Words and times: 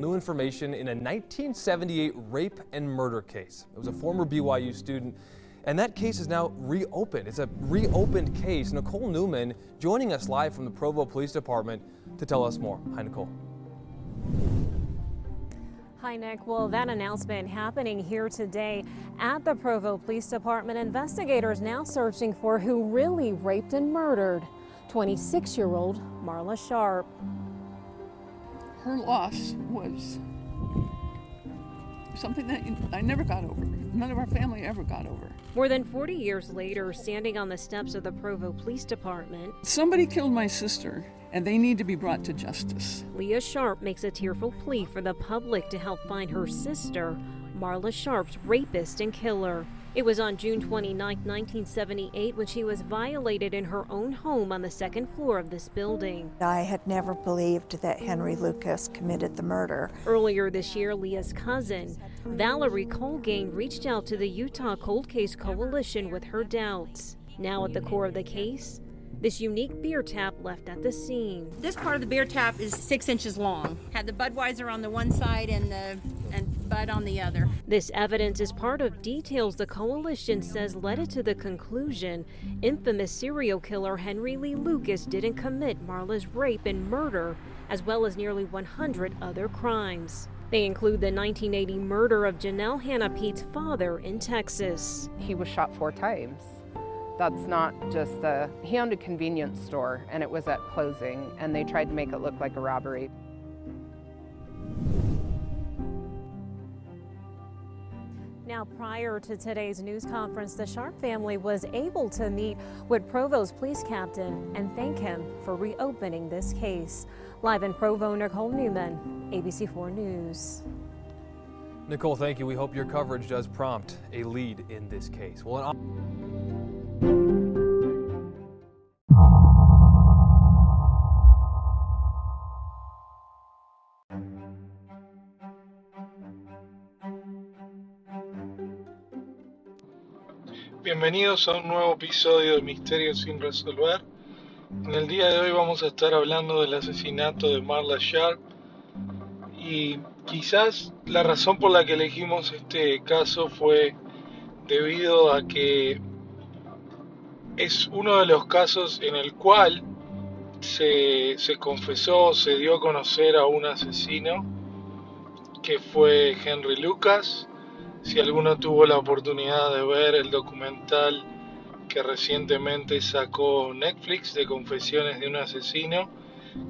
new 0.00 0.14
information 0.14 0.74
in 0.74 0.88
a 0.88 0.94
1978 0.94 2.12
rape 2.30 2.60
and 2.72 2.88
murder 2.88 3.22
case. 3.22 3.66
It 3.74 3.78
was 3.78 3.88
a 3.88 3.92
former 3.92 4.24
BYU 4.24 4.74
student, 4.74 5.16
and 5.64 5.78
that 5.78 5.94
case 5.94 6.18
is 6.18 6.28
now 6.28 6.52
reopened. 6.58 7.28
It's 7.28 7.38
a 7.38 7.48
reopened 7.60 8.34
case. 8.42 8.72
Nicole 8.72 9.08
Newman 9.08 9.54
joining 9.78 10.12
us 10.12 10.28
live 10.28 10.54
from 10.54 10.64
the 10.64 10.70
Provo 10.70 11.04
Police 11.04 11.32
Department 11.32 11.82
to 12.18 12.26
tell 12.26 12.44
us 12.44 12.58
more. 12.58 12.80
Hi, 12.94 13.02
Nicole. 13.02 13.28
Hi, 16.00 16.16
Nick. 16.16 16.46
Well, 16.46 16.66
that 16.68 16.88
announcement 16.88 17.46
happening 17.46 18.02
here 18.02 18.30
today 18.30 18.84
at 19.18 19.44
the 19.44 19.54
Provo 19.54 19.98
Police 19.98 20.28
Department. 20.28 20.78
Investigators 20.78 21.60
now 21.60 21.84
searching 21.84 22.32
for 22.32 22.58
who 22.58 22.84
really 22.84 23.34
raped 23.34 23.74
and 23.74 23.92
murdered 23.92 24.42
26 24.88 25.58
year 25.58 25.74
old 25.74 26.00
Marla 26.24 26.56
Sharp. 26.68 27.06
Her 28.82 28.96
loss 28.96 29.54
was 29.68 30.18
something 32.14 32.46
that 32.46 32.62
I 32.92 33.00
never 33.00 33.24
got 33.24 33.44
over. 33.44 33.64
None 33.92 34.10
of 34.10 34.18
our 34.18 34.26
family 34.26 34.62
ever 34.62 34.82
got 34.82 35.06
over. 35.06 35.30
More 35.54 35.68
than 35.68 35.84
40 35.84 36.14
years 36.14 36.50
later, 36.50 36.92
standing 36.92 37.36
on 37.36 37.48
the 37.48 37.58
steps 37.58 37.94
of 37.94 38.04
the 38.04 38.12
Provo 38.12 38.52
Police 38.52 38.84
Department, 38.84 39.52
somebody 39.62 40.06
killed 40.06 40.32
my 40.32 40.46
sister 40.46 41.04
and 41.32 41.46
they 41.46 41.58
need 41.58 41.78
to 41.78 41.84
be 41.84 41.94
brought 41.94 42.24
to 42.24 42.32
justice. 42.32 43.04
Leah 43.14 43.40
Sharp 43.40 43.82
makes 43.82 44.04
a 44.04 44.10
tearful 44.10 44.52
plea 44.64 44.84
for 44.84 45.00
the 45.00 45.14
public 45.14 45.68
to 45.70 45.78
help 45.78 46.00
find 46.08 46.30
her 46.30 46.46
sister, 46.46 47.18
Marla 47.58 47.92
Sharp's 47.92 48.38
rapist 48.44 49.00
and 49.00 49.12
killer. 49.12 49.66
It 49.92 50.04
was 50.04 50.20
on 50.20 50.36
June 50.36 50.60
29, 50.60 50.98
1978, 50.98 52.36
when 52.36 52.46
she 52.46 52.62
was 52.62 52.82
violated 52.82 53.52
in 53.52 53.64
her 53.64 53.90
own 53.90 54.12
home 54.12 54.52
on 54.52 54.62
the 54.62 54.70
second 54.70 55.08
floor 55.16 55.36
of 55.36 55.50
this 55.50 55.68
building. 55.68 56.30
I 56.40 56.60
had 56.60 56.86
never 56.86 57.12
believed 57.12 57.82
that 57.82 57.98
Henry 57.98 58.36
Lucas 58.36 58.86
committed 58.86 59.36
the 59.36 59.42
murder. 59.42 59.90
Earlier 60.06 60.48
this 60.48 60.76
year, 60.76 60.94
Leah's 60.94 61.32
cousin, 61.32 61.98
Valerie 62.24 62.86
Colgain, 62.86 63.52
reached 63.52 63.84
out 63.84 64.06
to 64.06 64.16
the 64.16 64.28
Utah 64.28 64.76
Cold 64.76 65.08
Case 65.08 65.34
Coalition 65.34 66.12
with 66.12 66.22
her 66.22 66.44
doubts. 66.44 67.16
Now 67.36 67.64
at 67.64 67.72
the 67.72 67.80
core 67.80 68.06
of 68.06 68.14
the 68.14 68.22
case, 68.22 68.80
this 69.20 69.40
unique 69.40 69.82
beer 69.82 70.02
tap 70.02 70.34
left 70.42 70.68
at 70.68 70.82
the 70.82 70.90
scene. 70.90 71.50
This 71.60 71.76
part 71.76 71.94
of 71.94 72.00
the 72.00 72.06
beer 72.06 72.24
tap 72.24 72.58
is 72.58 72.74
six 72.74 73.08
inches 73.08 73.36
long. 73.36 73.78
Had 73.92 74.06
the 74.06 74.12
Budweiser 74.12 74.72
on 74.72 74.80
the 74.80 74.90
one 74.90 75.12
side 75.12 75.50
and 75.50 75.70
the 75.70 75.98
and 76.32 76.68
Bud 76.68 76.88
on 76.88 77.04
the 77.04 77.20
other. 77.20 77.48
This 77.66 77.90
evidence 77.92 78.40
is 78.40 78.52
part 78.52 78.80
of 78.80 79.02
details 79.02 79.56
the 79.56 79.66
coalition 79.66 80.40
says 80.40 80.76
led 80.76 80.98
it 81.00 81.10
to 81.10 81.22
the 81.22 81.34
conclusion 81.34 82.24
infamous 82.62 83.10
serial 83.10 83.60
killer 83.60 83.96
Henry 83.96 84.36
Lee 84.36 84.54
Lucas 84.54 85.04
didn't 85.04 85.34
commit 85.34 85.84
Marla's 85.86 86.28
rape 86.28 86.66
and 86.66 86.88
murder, 86.88 87.36
as 87.68 87.82
well 87.82 88.06
as 88.06 88.16
nearly 88.16 88.44
100 88.44 89.16
other 89.20 89.48
crimes. 89.48 90.28
They 90.50 90.64
include 90.64 91.00
the 91.00 91.12
1980 91.12 91.78
murder 91.78 92.24
of 92.24 92.38
Janelle 92.38 92.80
Hannah 92.80 93.10
Pete's 93.10 93.42
father 93.52 93.98
in 93.98 94.18
Texas. 94.18 95.10
He 95.18 95.34
was 95.34 95.48
shot 95.48 95.74
four 95.74 95.92
times. 95.92 96.59
That's 97.20 97.46
not 97.46 97.74
just 97.92 98.14
a, 98.22 98.48
he 98.62 98.78
owned 98.78 98.94
a 98.94 98.96
convenience 98.96 99.60
store 99.60 100.06
and 100.10 100.22
it 100.22 100.30
was 100.30 100.48
at 100.48 100.58
closing 100.60 101.30
and 101.38 101.54
they 101.54 101.64
tried 101.64 101.90
to 101.90 101.92
make 101.92 102.14
it 102.14 102.18
look 102.22 102.32
like 102.40 102.56
a 102.56 102.60
robbery. 102.60 103.10
Now, 108.46 108.64
prior 108.64 109.20
to 109.20 109.36
today's 109.36 109.82
news 109.82 110.06
conference, 110.06 110.54
the 110.54 110.64
Sharp 110.64 110.98
family 111.02 111.36
was 111.36 111.66
able 111.74 112.08
to 112.08 112.30
meet 112.30 112.56
with 112.88 113.06
Provo's 113.10 113.52
police 113.52 113.84
captain 113.86 114.50
and 114.54 114.74
thank 114.74 114.98
him 114.98 115.22
for 115.44 115.56
reopening 115.56 116.30
this 116.30 116.54
case. 116.54 117.06
Live 117.42 117.64
in 117.64 117.74
Provo, 117.74 118.14
Nicole 118.14 118.50
Newman, 118.50 119.28
ABC4 119.30 119.92
News. 119.94 120.62
Nicole, 121.86 122.16
thank 122.16 122.38
you. 122.38 122.46
We 122.46 122.54
hope 122.54 122.74
your 122.74 122.86
coverage 122.86 123.28
does 123.28 123.46
prompt 123.46 123.98
a 124.14 124.22
lead 124.22 124.64
in 124.70 124.88
this 124.88 125.10
case. 125.10 125.44
Well, 125.44 125.76
Bienvenidos 141.00 141.48
a 141.48 141.52
un 141.56 141.66
nuevo 141.66 141.94
episodio 141.94 142.56
de 142.56 142.60
Misterios 142.60 143.22
sin 143.22 143.40
resolver. 143.40 144.02
En 144.84 144.94
el 144.94 145.08
día 145.08 145.30
de 145.30 145.40
hoy 145.40 145.50
vamos 145.50 145.82
a 145.82 145.86
estar 145.86 146.12
hablando 146.12 146.60
del 146.60 146.74
asesinato 146.74 147.48
de 147.48 147.62
Marla 147.62 147.96
Sharp 147.98 148.38
y 149.58 149.98
quizás 150.26 150.92
la 151.06 151.22
razón 151.22 151.58
por 151.58 151.70
la 151.70 151.86
que 151.86 151.94
elegimos 151.94 152.52
este 152.52 153.02
caso 153.02 153.48
fue 153.48 153.94
debido 154.66 155.32
a 155.32 155.48
que 155.48 155.98
es 157.56 157.86
uno 157.86 158.18
de 158.18 158.26
los 158.26 158.44
casos 158.44 159.00
en 159.02 159.16
el 159.16 159.32
cual 159.32 159.82
se, 160.60 161.38
se 161.38 161.56
confesó, 161.56 162.34
se 162.34 162.58
dio 162.58 162.76
a 162.76 162.80
conocer 162.80 163.36
a 163.36 163.46
un 163.46 163.64
asesino 163.64 164.44
que 165.62 165.78
fue 165.78 166.36
Henry 166.44 166.76
Lucas 166.76 167.48
si 168.02 168.18
alguno 168.18 168.58
tuvo 168.58 168.86
la 168.86 168.98
oportunidad 168.98 169.74
de 169.74 169.84
ver 169.84 170.14
el 170.14 170.30
documental 170.30 171.22
que 171.88 172.02
recientemente 172.02 173.00
sacó 173.00 173.72
Netflix 173.74 174.34
de 174.34 174.46
Confesiones 174.46 175.20
de 175.20 175.26
un 175.26 175.36
asesino, 175.36 176.08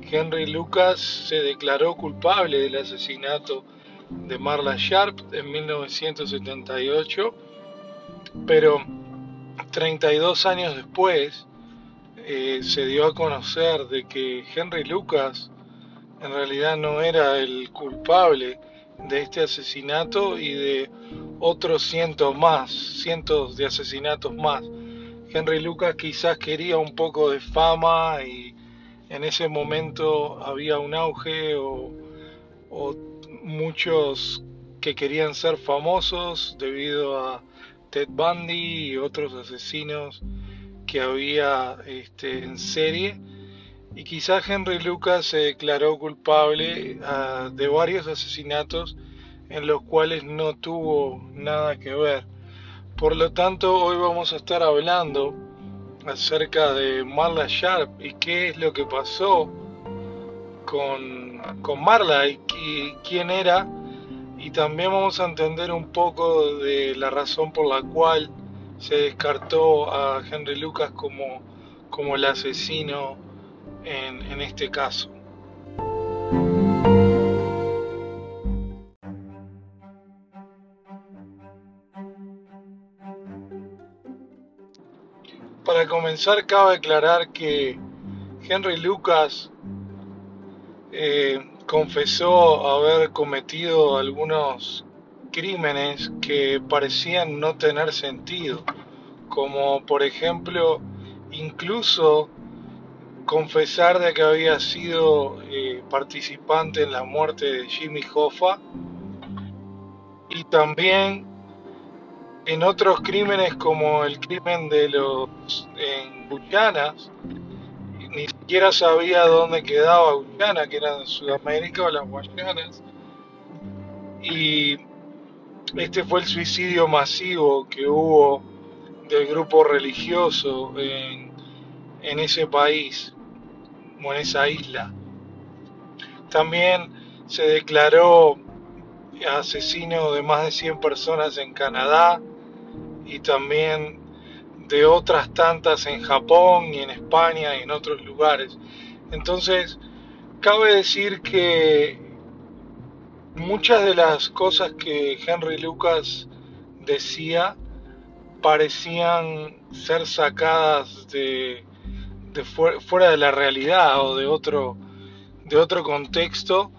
Henry 0.03 0.47
Lucas 0.47 1.01
se 1.01 1.37
declaró 1.43 1.95
culpable 1.95 2.59
del 2.59 2.77
asesinato 2.77 3.65
de 4.11 4.39
Marla 4.39 4.77
Sharp 4.77 5.33
en 5.33 5.51
1978, 5.51 7.35
pero 8.47 8.85
32 9.71 10.47
años 10.47 10.75
después 10.75 11.47
eh, 12.17 12.61
se 12.63 12.87
dio 12.87 13.07
a 13.07 13.15
conocer 13.15 13.87
de 13.87 14.05
que 14.05 14.45
Henry 14.55 14.85
Lucas 14.85 15.51
en 16.21 16.33
realidad 16.33 16.77
no 16.77 17.01
era 17.01 17.39
el 17.39 17.71
culpable 17.71 18.59
de 19.09 19.23
este 19.23 19.41
asesinato 19.41 20.39
y 20.39 20.53
de 20.53 20.91
otros 21.41 21.83
cientos 21.83 22.37
más, 22.37 22.71
cientos 22.71 23.57
de 23.57 23.67
asesinatos 23.67 24.35
más. 24.35 24.63
Henry 25.33 25.61
Lucas 25.61 25.95
quizás 25.97 26.39
quería 26.39 26.77
un 26.77 26.95
poco 26.95 27.31
de 27.31 27.41
fama 27.41 28.23
y 28.23 28.55
en 29.09 29.25
ese 29.25 29.49
momento 29.49 30.43
había 30.45 30.79
un 30.79 30.95
auge 30.95 31.55
o, 31.57 31.93
muchos 33.43 34.43
que 34.81 34.95
querían 34.95 35.35
ser 35.35 35.57
famosos 35.57 36.57
debido 36.59 37.19
a 37.19 37.43
Ted 37.91 38.09
Bundy 38.09 38.93
y 38.93 38.97
otros 38.97 39.35
asesinos 39.35 40.23
que 40.87 41.01
había 41.01 41.79
este, 41.87 42.45
en 42.45 42.59
serie 42.59 43.19
y 43.95 44.05
quizás 44.05 44.49
Henry 44.49 44.79
Lucas 44.79 45.27
se 45.27 45.39
declaró 45.39 45.99
culpable 45.99 46.99
ah, 47.05 47.51
de 47.53 47.69
varios 47.69 48.07
asesinatos 48.07 48.97
en 49.49 49.67
los 49.67 49.83
cuales 49.83 50.23
no 50.23 50.55
tuvo 50.57 51.21
nada 51.33 51.77
que 51.79 51.93
ver. 51.95 52.25
Por 52.97 53.17
lo 53.17 53.33
tanto, 53.33 53.75
hoy 53.77 53.97
vamos 53.97 54.33
a 54.33 54.37
estar 54.37 54.63
hablando 54.63 55.35
acerca 56.07 56.73
de 56.73 57.05
Marla 57.05 57.47
Sharp 57.49 58.01
y 58.01 58.15
qué 58.15 58.49
es 58.49 58.57
lo 58.57 58.73
que 58.73 58.85
pasó 58.85 59.51
con, 60.67 61.39
con 61.63 61.83
Marla 61.83 62.29
y, 62.29 62.39
y 62.57 62.93
quién 63.03 63.31
era. 63.31 63.67
Y 64.39 64.53
también 64.53 64.93
vamos 64.93 65.19
a 65.19 65.25
entender 65.25 65.73
un 65.73 65.89
poco 65.89 66.55
de 66.59 66.95
la 66.95 67.11
razón 67.11 67.53
por 67.53 67.67
la 67.67 67.83
cual 67.83 68.31
se 68.79 68.95
descartó 68.95 69.93
a 69.93 70.23
Henry 70.27 70.57
Lucas 70.57 70.93
como, 70.93 71.43
como 71.91 72.15
el 72.15 72.25
asesino 72.25 73.30
en, 73.85 74.41
este 74.41 74.71
caso. 74.71 75.11
Para 85.65 85.87
comenzar, 85.87 86.47
cabe 86.47 86.77
aclarar 86.77 87.31
que 87.31 87.79
Henry 88.43 88.77
Lucas 88.79 89.51
eh, 90.91 91.39
confesó 91.67 92.67
haber 92.69 93.11
cometido 93.11 93.99
algunos 93.99 94.85
crímenes 95.31 96.11
que 96.21 96.61
parecían 96.69 97.39
no 97.39 97.57
tener 97.57 97.93
sentido, 97.93 98.65
como 99.29 99.87
por 99.87 100.03
ejemplo 100.03 100.81
incluso 101.31 102.29
confesar 103.25 103.99
de 103.99 104.13
que 104.13 104.23
había 104.23 104.59
sido 104.61 105.43
eh, 105.43 105.83
participante 105.91 106.83
en 106.83 106.93
la 106.93 107.05
muerte 107.05 107.45
de 107.45 107.69
Jimmy 107.69 108.03
Hoffa 108.15 108.59
y 110.29 110.45
también 110.45 111.27
en 112.47 112.63
otros 112.63 113.01
crímenes 113.01 113.55
como 113.55 114.05
el 114.05 114.19
crimen 114.19 114.69
de 114.69 114.89
los 114.89 115.69
en 115.77 116.29
Guyanas 116.29 117.11
ni 118.11 118.27
siquiera 118.27 118.73
sabía 118.73 119.25
dónde 119.27 119.63
quedaba 119.63 120.15
Guyana 120.15 120.67
que 120.67 120.79
era 120.79 120.99
en 120.99 121.07
Sudamérica 121.07 121.85
o 121.85 121.91
las 121.91 122.09
Guayanas. 122.09 122.83
Y 124.23 124.77
este 125.77 126.05
fue 126.05 126.21
el 126.21 126.27
suicidio 126.27 126.89
masivo 126.89 127.69
que 127.69 127.87
hubo 127.87 128.43
del 129.09 129.27
grupo 129.29 129.65
religioso 129.65 130.75
en, 130.79 131.30
en 132.03 132.19
ese 132.19 132.47
país 132.47 133.13
o 134.05 134.13
en 134.13 134.21
esa 134.21 134.49
isla. 134.49 134.93
También 136.31 136.93
se 137.27 137.43
declaró 137.43 138.39
asesino 139.29 140.13
de 140.13 140.23
más 140.23 140.45
de 140.45 140.51
100 140.51 140.81
personas 140.81 141.37
en 141.39 141.53
Canadá 141.53 142.21
y 143.05 143.19
también 143.21 144.01
de 144.69 144.87
otras 144.87 145.33
tantas 145.35 145.87
en 145.87 146.03
Japón 146.03 146.73
y 146.73 146.79
en 146.79 146.91
España 146.91 147.57
y 147.57 147.63
en 147.63 147.71
otros 147.71 148.03
lugares. 148.03 148.57
Entonces, 149.11 149.79
cabe 150.41 150.77
decir 150.77 151.21
que 151.21 151.99
muchas 153.35 153.85
de 153.85 153.95
las 153.95 154.29
cosas 154.31 154.73
que 154.73 155.19
Henry 155.27 155.59
Lucas 155.59 156.29
decía 156.81 157.57
parecían 158.43 159.57
ser 159.73 160.07
sacadas 160.07 161.09
de, 161.09 161.65
fuera 162.45 163.11
de 163.11 163.17
la 163.17 163.31
realidad 163.31 164.01
o 164.01 164.17
de 164.17 164.27
otro, 164.27 164.77
de 165.45 165.57
otro 165.57 165.83
contexto 165.83 166.71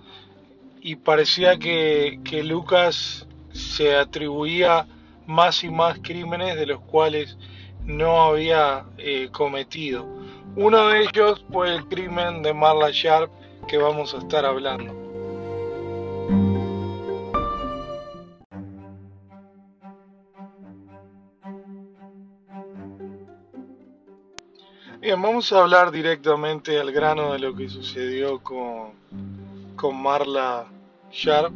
y 0.82 0.96
parecía 0.96 1.58
que, 1.58 2.20
Lucas 2.44 3.28
se 3.54 3.96
atribuía 3.96 4.88
más 5.28 5.64
y 5.64 5.70
más 5.70 6.00
crímenes 6.02 6.56
de 6.56 6.66
los 6.66 6.82
cuales 6.82 7.38
no 7.86 8.24
había 8.24 8.86
eh, 8.98 9.30
cometido. 9.32 10.06
Uno 10.56 10.88
de 10.88 11.04
ellos 11.04 11.46
fue 11.52 11.74
el 11.74 11.86
crimen 11.88 12.42
de 12.42 12.54
Marla 12.54 12.90
Sharp 12.92 13.32
que 13.68 13.78
vamos 13.78 14.14
a 14.14 14.18
estar 14.18 14.46
hablando. 14.46 15.01
Bien, 25.12 25.22
vamos 25.22 25.52
a 25.52 25.60
hablar 25.60 25.92
directamente 25.92 26.80
al 26.80 26.94
grano 26.94 27.34
de 27.34 27.40
lo 27.40 27.54
que 27.54 27.68
sucedió 27.68 28.40
con, 28.40 28.94
con 29.76 30.02
Marla 30.02 30.68
Sharp. 31.12 31.52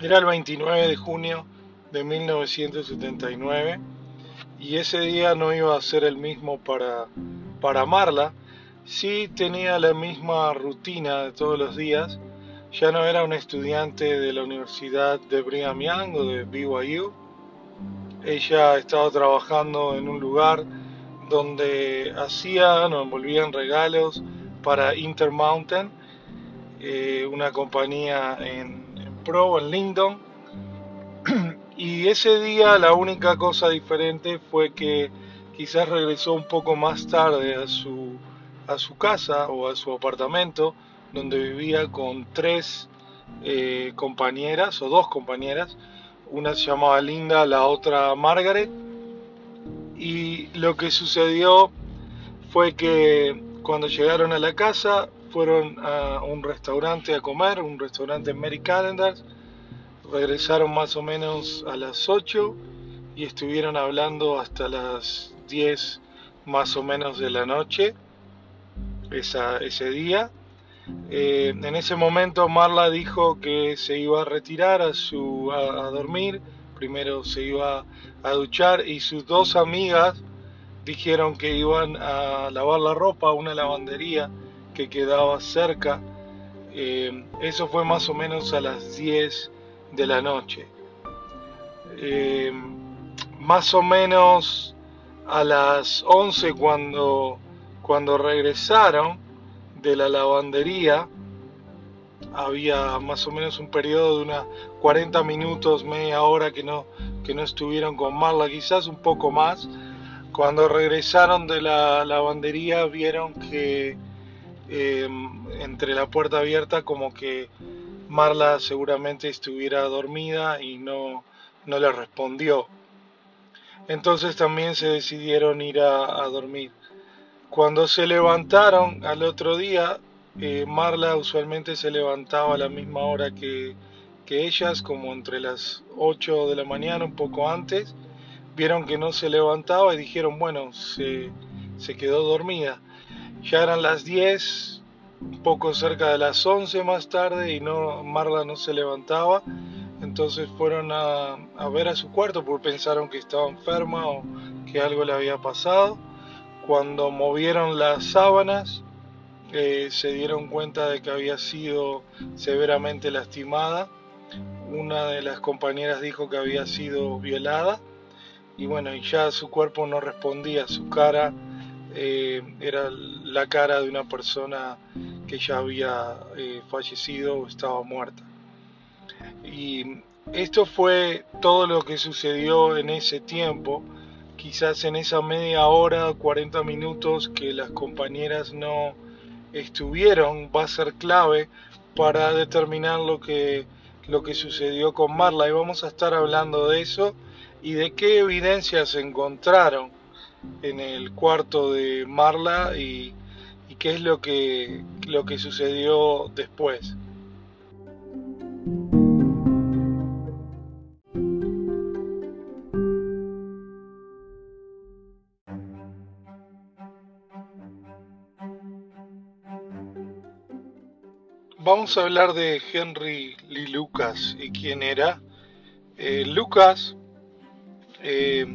Era 0.00 0.18
el 0.18 0.24
29 0.24 0.86
de 0.86 0.94
junio 0.94 1.46
de 1.90 2.04
1979 2.04 3.80
y 4.60 4.76
ese 4.76 5.00
día 5.00 5.34
no 5.34 5.52
iba 5.52 5.76
a 5.76 5.82
ser 5.82 6.04
el 6.04 6.16
mismo 6.16 6.60
para, 6.60 7.06
para 7.60 7.86
Marla. 7.86 8.32
Sí 8.84 9.28
tenía 9.34 9.76
la 9.80 9.92
misma 9.92 10.54
rutina 10.54 11.24
de 11.24 11.32
todos 11.32 11.58
los 11.58 11.74
días. 11.74 12.20
Ya 12.70 12.92
no 12.92 13.04
era 13.04 13.24
una 13.24 13.34
estudiante 13.34 14.20
de 14.20 14.32
la 14.32 14.44
Universidad 14.44 15.18
de 15.18 15.42
Brigham 15.42 15.80
Young 15.80 16.14
o 16.14 16.24
de 16.24 16.44
BYU. 16.44 17.12
Ella 18.24 18.76
estaba 18.76 19.10
trabajando 19.10 19.96
en 19.96 20.08
un 20.08 20.20
lugar 20.20 20.64
donde 21.34 22.14
hacían 22.16 22.92
o 22.92 23.02
envolvían 23.02 23.52
regalos 23.52 24.22
para 24.62 24.94
Intermountain 24.94 25.90
eh, 26.86 27.26
una 27.26 27.50
compañía 27.50 28.36
en, 28.40 28.84
Pro, 29.24 29.58
en 29.58 29.70
Lindon. 29.70 30.18
Y 31.76 32.06
ese 32.06 32.38
día 32.38 32.78
la 32.78 32.92
única 32.92 33.36
cosa 33.36 33.68
diferente 33.68 34.38
fue 34.38 34.72
que 34.72 35.10
quizás 35.56 35.88
regresó 35.88 36.32
un 36.34 36.46
poco 36.46 36.76
más 36.76 37.08
tarde 37.08 37.56
a 37.56 37.66
su, 37.66 38.12
a 38.68 38.78
su 38.78 38.96
casa 38.96 39.48
o 39.48 39.68
a 39.68 39.74
su 39.74 39.92
apartamento, 39.92 40.76
donde 41.12 41.36
vivía 41.36 41.90
con 41.90 42.26
tres 42.32 42.88
eh, 43.42 43.92
compañeras 43.96 44.80
o 44.82 44.88
dos 44.88 45.08
compañeras. 45.08 45.76
Una 46.30 46.54
se 46.54 46.66
llamaba 46.66 47.00
Linda, 47.00 47.44
la 47.44 47.64
otra 47.64 48.14
Margaret. 48.14 48.70
Y 50.04 50.48
lo 50.52 50.76
que 50.76 50.90
sucedió 50.90 51.70
fue 52.50 52.74
que 52.74 53.42
cuando 53.62 53.88
llegaron 53.88 54.32
a 54.32 54.38
la 54.38 54.52
casa 54.52 55.08
fueron 55.30 55.78
a 55.82 56.22
un 56.22 56.42
restaurante 56.42 57.14
a 57.14 57.22
comer, 57.22 57.62
un 57.62 57.78
restaurante 57.78 58.32
en 58.32 58.38
Mary 58.38 58.58
Calendars, 58.58 59.24
regresaron 60.12 60.74
más 60.74 60.94
o 60.96 61.02
menos 61.02 61.64
a 61.66 61.76
las 61.76 62.10
8 62.10 62.54
y 63.16 63.24
estuvieron 63.24 63.78
hablando 63.78 64.38
hasta 64.38 64.68
las 64.68 65.32
10 65.48 66.02
más 66.44 66.76
o 66.76 66.82
menos 66.82 67.18
de 67.18 67.30
la 67.30 67.46
noche 67.46 67.94
ese 69.10 69.90
día. 69.90 70.30
Eh, 71.08 71.54
en 71.56 71.76
ese 71.76 71.96
momento 71.96 72.46
Marla 72.50 72.90
dijo 72.90 73.40
que 73.40 73.78
se 73.78 73.98
iba 73.98 74.20
a 74.20 74.26
retirar 74.26 74.82
a, 74.82 74.92
dormir, 75.90 76.42
primero 76.74 77.24
se 77.24 77.42
iba 77.42 77.84
a 78.22 78.30
duchar 78.32 78.86
y 78.86 79.00
sus 79.00 79.26
dos 79.26 79.56
amigas 79.56 80.22
dijeron 80.84 81.36
que 81.36 81.56
iban 81.56 81.96
a 81.96 82.50
lavar 82.50 82.80
la 82.80 82.94
ropa 82.94 83.28
a 83.28 83.32
una 83.32 83.54
lavandería 83.54 84.30
que 84.74 84.88
quedaba 84.88 85.40
cerca. 85.40 86.00
Eh, 86.72 87.24
eso 87.40 87.68
fue 87.68 87.84
más 87.84 88.08
o 88.08 88.14
menos 88.14 88.52
a 88.52 88.60
las 88.60 88.96
10 88.96 89.50
de 89.92 90.06
la 90.06 90.20
noche. 90.20 90.66
Eh, 91.96 92.52
más 93.38 93.72
o 93.74 93.82
menos 93.82 94.74
a 95.26 95.44
las 95.44 96.04
11 96.06 96.52
cuando, 96.54 97.38
cuando 97.82 98.18
regresaron 98.18 99.18
de 99.80 99.96
la 99.96 100.08
lavandería, 100.08 101.08
había 102.32 102.98
más 102.98 103.26
o 103.26 103.30
menos 103.30 103.58
un 103.58 103.68
periodo 103.68 104.18
de 104.18 104.24
unas 104.24 104.44
40 104.80 105.22
minutos, 105.24 105.84
media 105.84 106.22
hora 106.22 106.52
que 106.52 106.62
no, 106.62 106.86
que 107.24 107.34
no 107.34 107.42
estuvieron 107.42 107.96
con 107.96 108.14
Marla, 108.14 108.48
quizás 108.48 108.86
un 108.86 108.96
poco 108.96 109.30
más. 109.30 109.68
Cuando 110.32 110.68
regresaron 110.68 111.46
de 111.46 111.62
la 111.62 112.04
lavandería 112.04 112.86
vieron 112.86 113.34
que 113.34 113.96
eh, 114.68 115.08
entre 115.60 115.94
la 115.94 116.06
puerta 116.06 116.38
abierta 116.38 116.82
como 116.82 117.14
que 117.14 117.48
Marla 118.08 118.58
seguramente 118.60 119.28
estuviera 119.28 119.82
dormida 119.82 120.60
y 120.60 120.78
no, 120.78 121.24
no 121.66 121.78
le 121.78 121.90
respondió. 121.92 122.66
Entonces 123.88 124.36
también 124.36 124.74
se 124.74 124.88
decidieron 124.88 125.60
ir 125.60 125.80
a, 125.80 126.22
dormir. 126.28 126.70
Cuando 127.50 127.86
se 127.86 128.06
levantaron 128.06 129.04
al 129.04 129.22
otro 129.22 129.56
día, 129.56 129.98
eh, 130.40 130.64
Marla 130.66 131.14
usualmente 131.14 131.76
se 131.76 131.92
levantaba 131.92 132.56
a 132.56 132.58
la 132.58 132.68
misma 132.68 133.00
hora 133.00 133.30
que, 133.30 133.76
ellas, 134.26 134.82
como 134.82 135.12
entre 135.12 135.38
las 135.38 135.84
8 135.96 136.48
de 136.48 136.56
la 136.56 136.64
mañana, 136.64 137.04
un 137.04 137.14
poco 137.14 137.48
antes. 137.48 137.94
Vieron 138.56 138.84
que 138.84 138.98
no 138.98 139.12
se 139.12 139.28
levantaba 139.28 139.94
y 139.94 139.96
dijeron, 139.96 140.38
bueno, 140.38 140.72
se, 140.72 141.30
quedó 141.96 142.24
dormida. 142.24 142.80
Ya 143.42 143.62
eran 143.62 143.82
las 143.82 144.04
10, 144.04 144.82
un 145.20 145.42
poco 145.42 145.72
cerca 145.72 146.10
de 146.10 146.18
las 146.18 146.44
11 146.44 146.82
más 146.82 147.08
tarde 147.08 147.52
y 147.52 147.60
no 147.60 148.02
Marla 148.02 148.44
no 148.44 148.56
se 148.56 148.74
levantaba. 148.74 149.42
Entonces 150.02 150.48
fueron 150.58 150.90
a, 150.92 151.36
ver 151.72 151.88
a 151.88 151.94
su 151.96 152.10
cuarto 152.10 152.44
porque 152.44 152.70
pensaron 152.70 153.08
que 153.08 153.18
estaba 153.18 153.48
enferma 153.48 154.06
o 154.06 154.22
que 154.70 154.80
algo 154.80 155.04
le 155.04 155.12
había 155.12 155.38
pasado. 155.38 155.96
Cuando 156.66 157.10
movieron 157.10 157.78
las 157.78 158.04
sábanas 158.04 158.83
eh, 159.54 159.88
se 159.90 160.12
dieron 160.12 160.48
cuenta 160.48 160.88
de 160.88 161.00
que 161.00 161.10
había 161.10 161.38
sido 161.38 162.02
severamente 162.34 163.10
lastimada. 163.10 163.88
Una 164.70 165.06
de 165.06 165.22
las 165.22 165.40
compañeras 165.40 166.00
dijo 166.00 166.28
que 166.28 166.36
había 166.36 166.66
sido 166.66 167.20
violada 167.20 167.80
y 168.56 168.66
bueno, 168.66 168.94
y 168.94 169.00
ya 169.02 169.30
su 169.30 169.50
cuerpo 169.50 169.86
no 169.86 170.00
respondía, 170.00 170.68
su 170.68 170.88
cara 170.88 171.32
eh, 171.94 172.42
era 172.60 172.90
la 172.90 173.46
cara 173.48 173.80
de 173.80 173.88
una 173.88 174.08
persona 174.08 174.76
que 175.26 175.38
ya 175.38 175.58
había 175.58 176.16
eh, 176.36 176.62
fallecido 176.68 177.36
o 177.36 177.46
estaba 177.48 177.82
muerta. 177.82 178.22
Y 179.44 180.02
esto 180.32 180.66
fue 180.66 181.24
todo 181.40 181.66
lo 181.66 181.82
que 181.82 181.98
sucedió 181.98 182.76
en 182.76 182.90
ese 182.90 183.20
tiempo, 183.20 183.82
quizás 184.36 184.84
en 184.84 184.96
esa 184.96 185.20
media 185.20 185.66
hora, 185.66 186.12
40 186.12 186.62
minutos 186.62 187.28
que 187.28 187.52
las 187.52 187.70
compañeras 187.70 188.52
no 188.52 188.94
estuvieron, 189.54 190.50
va 190.54 190.64
a 190.64 190.68
ser 190.68 190.94
clave 190.94 191.48
para 191.96 192.32
determinar 192.34 192.98
lo 193.00 193.20
que, 193.20 193.66
lo 194.08 194.22
que 194.22 194.34
sucedió 194.34 194.92
con 194.92 195.16
Marla 195.16 195.48
y 195.48 195.52
vamos 195.52 195.84
a 195.84 195.88
estar 195.88 196.12
hablando 196.12 196.68
de 196.68 196.82
eso 196.82 197.14
y 197.62 197.72
de 197.72 197.92
qué 197.92 198.18
evidencias 198.18 198.94
encontraron 198.94 199.90
en 200.62 200.80
el 200.80 201.12
cuarto 201.12 201.72
de 201.72 202.04
Marla 202.06 202.76
y, 202.76 203.14
qué 203.78 203.94
es 203.94 204.00
lo 204.00 204.20
que, 204.20 204.82
lo 205.08 205.26
que 205.26 205.36
sucedió 205.36 206.30
después. 206.34 206.94
Vamos 221.84 221.98
a 221.98 222.04
hablar 222.04 222.32
de 222.32 222.62
Henry 222.72 223.36
Lee 223.46 223.66
Lucas 223.66 224.38
y 224.40 224.52
quién 224.52 224.82
era. 224.82 225.20
Eh, 225.98 226.24
Lucas, 226.24 226.96
eh, 228.02 228.46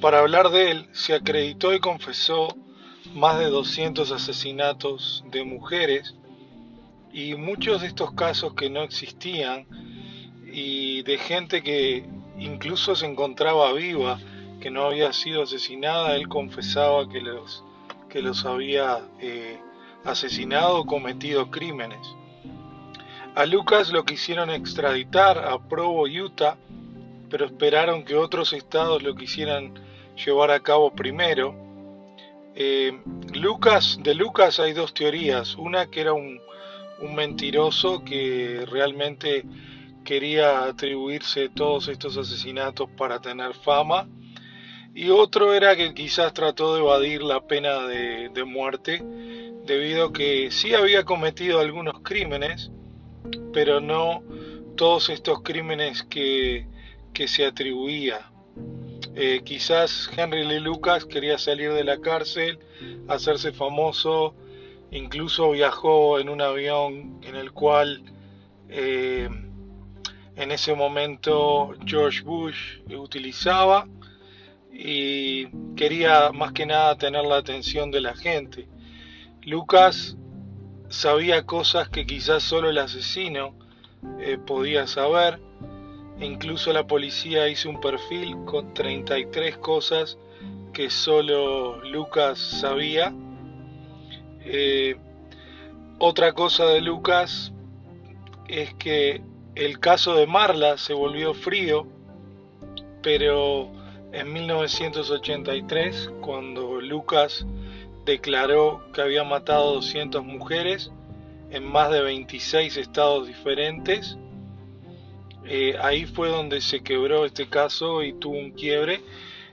para 0.00 0.20
hablar 0.20 0.48
de 0.48 0.70
él, 0.70 0.88
se 0.92 1.12
acreditó 1.12 1.74
y 1.74 1.80
confesó 1.80 2.48
más 3.12 3.38
de 3.38 3.50
200 3.50 4.10
asesinatos 4.10 5.22
de 5.30 5.44
mujeres 5.44 6.14
y 7.12 7.34
muchos 7.34 7.82
de 7.82 7.88
estos 7.88 8.14
casos 8.14 8.54
que 8.54 8.70
no 8.70 8.82
existían 8.84 9.66
y 10.50 11.02
de 11.02 11.18
gente 11.18 11.62
que 11.62 12.06
incluso 12.38 12.96
se 12.96 13.04
encontraba 13.04 13.70
viva, 13.74 14.18
que 14.62 14.70
no 14.70 14.84
había 14.84 15.12
sido 15.12 15.42
asesinada, 15.42 16.16
él 16.16 16.26
confesaba 16.26 17.06
que 17.06 17.20
los, 17.20 17.64
que 18.08 18.22
los 18.22 18.46
había 18.46 19.02
eh, 19.20 19.58
asesinado 20.04 20.78
o 20.78 20.86
cometido 20.86 21.50
crímenes. 21.50 22.16
A 23.34 23.46
Lucas 23.46 23.90
lo 23.90 24.04
quisieron 24.04 24.50
extraditar 24.50 25.38
a 25.38 25.58
Provo, 25.58 26.04
Utah, 26.06 26.58
pero 27.30 27.46
esperaron 27.46 28.04
que 28.04 28.14
otros 28.14 28.52
estados 28.52 29.02
lo 29.02 29.14
quisieran 29.14 29.72
llevar 30.22 30.50
a 30.50 30.60
cabo 30.60 30.94
primero. 30.94 31.54
Eh, 32.54 33.00
Lucas, 33.32 33.98
de 34.02 34.14
Lucas 34.14 34.60
hay 34.60 34.74
dos 34.74 34.92
teorías. 34.92 35.54
Una 35.56 35.86
que 35.86 36.02
era 36.02 36.12
un, 36.12 36.38
un 37.00 37.14
mentiroso 37.14 38.04
que 38.04 38.66
realmente 38.70 39.46
quería 40.04 40.64
atribuirse 40.64 41.48
todos 41.48 41.88
estos 41.88 42.18
asesinatos 42.18 42.90
para 42.98 43.20
tener 43.20 43.54
fama. 43.54 44.08
Y 44.94 45.08
otro 45.08 45.54
era 45.54 45.74
que 45.74 45.94
quizás 45.94 46.34
trató 46.34 46.74
de 46.74 46.80
evadir 46.80 47.22
la 47.22 47.40
pena 47.46 47.86
de, 47.86 48.28
de 48.28 48.44
muerte 48.44 49.02
debido 49.64 50.08
a 50.08 50.12
que 50.12 50.50
sí 50.50 50.74
había 50.74 51.04
cometido 51.04 51.60
algunos 51.60 52.00
crímenes, 52.00 52.70
pero 53.52 53.80
no 53.80 54.22
todos 54.76 55.08
estos 55.10 55.42
crímenes 55.42 56.02
que, 56.02 56.66
que 57.12 57.28
se 57.28 57.46
atribuía. 57.46 58.30
Eh, 59.14 59.42
quizás 59.44 60.10
Henry 60.16 60.44
Lee 60.44 60.60
Lucas 60.60 61.04
quería 61.04 61.36
salir 61.36 61.72
de 61.72 61.84
la 61.84 62.00
cárcel, 62.00 62.58
hacerse 63.08 63.52
famoso, 63.52 64.34
incluso 64.90 65.50
viajó 65.50 66.18
en 66.18 66.28
un 66.28 66.40
avión 66.40 67.18
en 67.22 67.36
el 67.36 67.52
cual 67.52 68.02
eh, 68.68 69.28
en 70.36 70.50
ese 70.50 70.74
momento 70.74 71.74
George 71.84 72.22
Bush 72.22 72.80
utilizaba 72.96 73.86
y 74.72 75.46
quería 75.76 76.32
más 76.32 76.52
que 76.52 76.64
nada 76.64 76.96
tener 76.96 77.24
la 77.24 77.36
atención 77.36 77.90
de 77.90 78.00
la 78.00 78.14
gente. 78.16 78.66
Lucas 79.42 80.16
sabía 80.92 81.46
cosas 81.46 81.88
que 81.88 82.06
quizás 82.06 82.42
solo 82.42 82.68
el 82.68 82.78
asesino 82.78 83.54
eh, 84.20 84.38
podía 84.38 84.86
saber. 84.86 85.40
Incluso 86.20 86.72
la 86.72 86.86
policía 86.86 87.48
hizo 87.48 87.70
un 87.70 87.80
perfil 87.80 88.36
con 88.44 88.74
33 88.74 89.56
cosas 89.56 90.18
que 90.72 90.90
solo 90.90 91.82
Lucas 91.84 92.38
sabía. 92.38 93.12
Eh, 94.44 94.96
otra 95.98 96.34
cosa 96.34 96.66
de 96.66 96.82
Lucas 96.82 97.52
es 98.48 98.74
que 98.74 99.22
el 99.54 99.80
caso 99.80 100.14
de 100.14 100.26
Marla 100.26 100.76
se 100.76 100.92
volvió 100.92 101.32
frío, 101.32 101.86
pero 103.02 103.72
en 104.12 104.30
1983, 104.30 106.10
cuando 106.20 106.80
Lucas 106.80 107.46
declaró 108.04 108.82
que 108.92 109.00
había 109.00 109.24
matado 109.24 109.74
200 109.74 110.24
mujeres 110.24 110.90
en 111.50 111.64
más 111.64 111.90
de 111.90 112.02
26 112.02 112.76
estados 112.76 113.26
diferentes. 113.26 114.16
Eh, 115.44 115.76
ahí 115.80 116.06
fue 116.06 116.28
donde 116.28 116.60
se 116.60 116.82
quebró 116.82 117.24
este 117.24 117.48
caso 117.48 118.02
y 118.02 118.12
tuvo 118.12 118.38
un 118.38 118.52
quiebre 118.52 119.00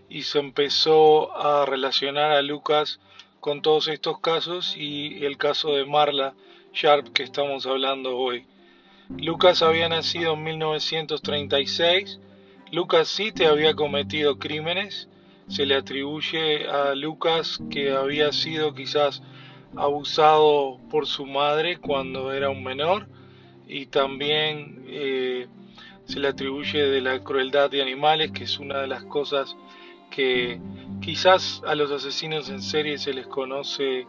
y 0.08 0.24
se 0.24 0.39
empezó 0.39 1.36
a 1.38 1.65
relacionar 1.65 2.32
a 2.32 2.41
Lucas 2.41 3.00
con 3.39 3.62
todos 3.62 3.88
estos 3.88 4.20
casos 4.20 4.75
y 4.75 5.25
el 5.25 5.38
caso 5.38 5.74
de 5.74 5.86
Marla 5.86 6.34
Sharp 6.74 7.10
que 7.13 7.24
estamos 7.24 7.65
hablando 7.65 8.18
hoy. 8.18 8.46
Lucas 9.10 9.63
había 9.63 9.89
nacido 9.89 10.34
en 10.34 10.44
1936. 10.44 12.20
Lucas 12.72 13.08
sí 13.08 13.32
te 13.32 13.48
había 13.48 13.74
cometido 13.74 14.38
crímenes 14.38 15.08
se 15.50 15.65
le 15.65 15.75
atribuye 15.75 16.68
a 16.68 16.96
Lucas 16.96 17.60
que 17.70 17.91
había 17.91 18.32
sido 18.32 18.74
quizás 18.74 19.22
abusado 19.75 20.79
por 20.89 21.08
su 21.08 21.25
madre 21.25 21.77
cuando 21.77 22.32
era 22.32 22.50
un 22.50 22.63
menor 22.63 23.08
y 23.68 23.88
también 23.88 24.84
eh, 24.88 25.48
se 26.06 26.20
le 26.20 26.27
atribuye 26.27 26.88
de 26.88 27.01
la 27.01 27.24
crueldad 27.24 27.70
de 27.70 27.82
animales, 27.82 28.32
que 28.32 28.46
es 28.46 28.58
una 28.60 28.79
de 28.79 28.88
las 28.88 29.03
cosas 29.03 29.56
que 30.10 30.60
quizás 31.01 31.62
a 31.68 31.75
los 31.75 31.91
asesinos 31.91 32.50
en 32.50 32.62
serie 32.62 32.98
se 32.98 33.13
les 33.13 33.27
conoce 33.27 34.08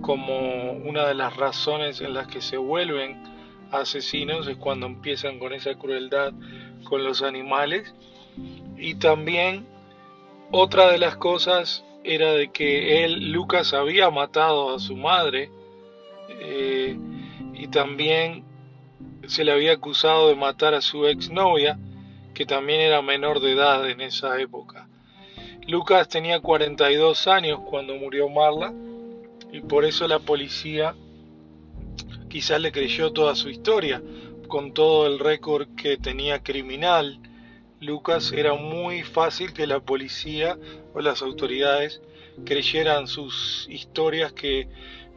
como 0.00 0.72
una 0.72 1.06
de 1.06 1.14
las 1.14 1.36
razones 1.36 2.00
en 2.00 2.14
las 2.14 2.26
que 2.26 2.40
se 2.40 2.56
vuelven 2.56 3.22
asesinos, 3.70 4.48
es 4.48 4.56
cuando 4.56 4.86
empiezan 4.86 5.38
con 5.38 5.52
esa 5.52 5.74
crueldad 5.74 6.32
con 6.84 7.04
los 7.04 7.22
animales. 7.22 7.94
Y 8.76 8.94
también 8.96 9.66
otra 10.50 10.90
de 10.90 10.98
las 10.98 11.16
cosas 11.16 11.84
era 12.04 12.32
de 12.32 12.50
que 12.50 13.04
él, 13.04 13.32
Lucas, 13.32 13.74
había 13.74 14.10
matado 14.10 14.74
a 14.74 14.78
su 14.78 14.96
madre 14.96 15.50
eh, 16.28 16.96
y 17.54 17.68
también 17.68 18.44
se 19.26 19.44
le 19.44 19.52
había 19.52 19.72
acusado 19.72 20.28
de 20.28 20.36
matar 20.36 20.74
a 20.74 20.80
su 20.80 21.06
exnovia, 21.06 21.78
que 22.34 22.46
también 22.46 22.80
era 22.80 23.02
menor 23.02 23.40
de 23.40 23.52
edad 23.52 23.88
en 23.90 24.00
esa 24.00 24.40
época. 24.40 24.88
Lucas 25.66 26.08
tenía 26.08 26.40
42 26.40 27.26
años 27.26 27.60
cuando 27.68 27.94
murió 27.96 28.28
Marla 28.30 28.72
y 29.52 29.60
por 29.60 29.84
eso 29.84 30.08
la 30.08 30.18
policía 30.18 30.94
quizás 32.30 32.60
le 32.60 32.72
creyó 32.72 33.12
toda 33.12 33.34
su 33.34 33.50
historia, 33.50 34.02
con 34.46 34.72
todo 34.72 35.06
el 35.06 35.18
récord 35.18 35.68
que 35.76 35.98
tenía 35.98 36.42
criminal 36.42 37.20
Lucas 37.80 38.32
era 38.32 38.54
muy 38.54 39.04
fácil 39.04 39.52
que 39.52 39.66
la 39.66 39.78
policía 39.78 40.58
o 40.94 41.00
las 41.00 41.22
autoridades 41.22 42.00
creyeran 42.44 43.06
sus 43.06 43.66
historias 43.70 44.32
que 44.32 44.68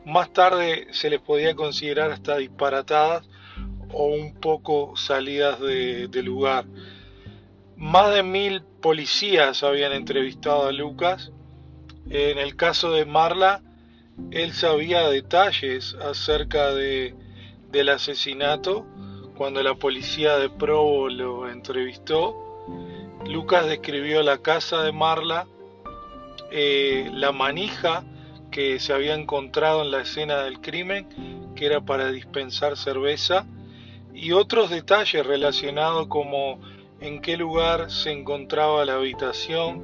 más 0.05 0.31
tarde 0.31 0.87
se 0.91 1.09
les 1.09 1.19
podía 1.19 1.55
considerar 1.55 2.11
hasta 2.11 2.37
disparatadas 2.37 3.27
o 3.91 4.05
un 4.05 4.35
poco 4.35 4.95
salidas 4.95 5.59
de, 5.59 6.23
lugar. 6.23 6.65
Más 7.77 8.13
de 8.13 8.21
mil 8.21 8.61
policías 8.61 9.63
habían 9.63 9.91
entrevistado 9.91 10.67
a 10.67 10.71
Lucas. 10.71 11.31
En 12.09 12.37
el 12.37 12.55
caso 12.55 12.91
de 12.91 13.05
Marla, 13.05 13.61
él 14.29 14.53
sabía 14.53 15.09
detalles 15.09 15.95
acerca 15.95 16.73
de, 16.73 17.15
del 17.71 17.89
asesinato 17.89 18.85
cuando 19.35 19.63
la 19.63 19.73
policía 19.75 20.37
de 20.37 20.49
Provo 20.49 21.09
lo 21.09 21.49
entrevistó 21.49 22.50
Lucas 23.25 23.65
describió 23.67 24.23
la 24.23 24.39
casa 24.39 24.83
de 24.83 24.91
Marla, 24.91 25.47
eh, 26.51 27.09
la 27.13 27.31
manija 27.31 28.03
que 28.51 28.79
se 28.79 28.93
había 28.93 29.15
encontrado 29.15 29.83
en 29.83 29.91
la 29.91 30.01
escena 30.01 30.43
del 30.43 30.59
crimen, 30.59 31.07
que 31.55 31.65
era 31.65 31.81
para 31.81 32.11
dispensar 32.11 32.75
cerveza, 32.75 33.45
y 34.13 34.33
otros 34.33 34.69
detalles 34.69 35.25
relacionados 35.25 36.07
como 36.07 36.59
en 36.99 37.21
qué 37.21 37.37
lugar 37.37 37.89
se 37.89 38.11
encontraba 38.11 38.85
la 38.85 38.95
habitación 38.95 39.81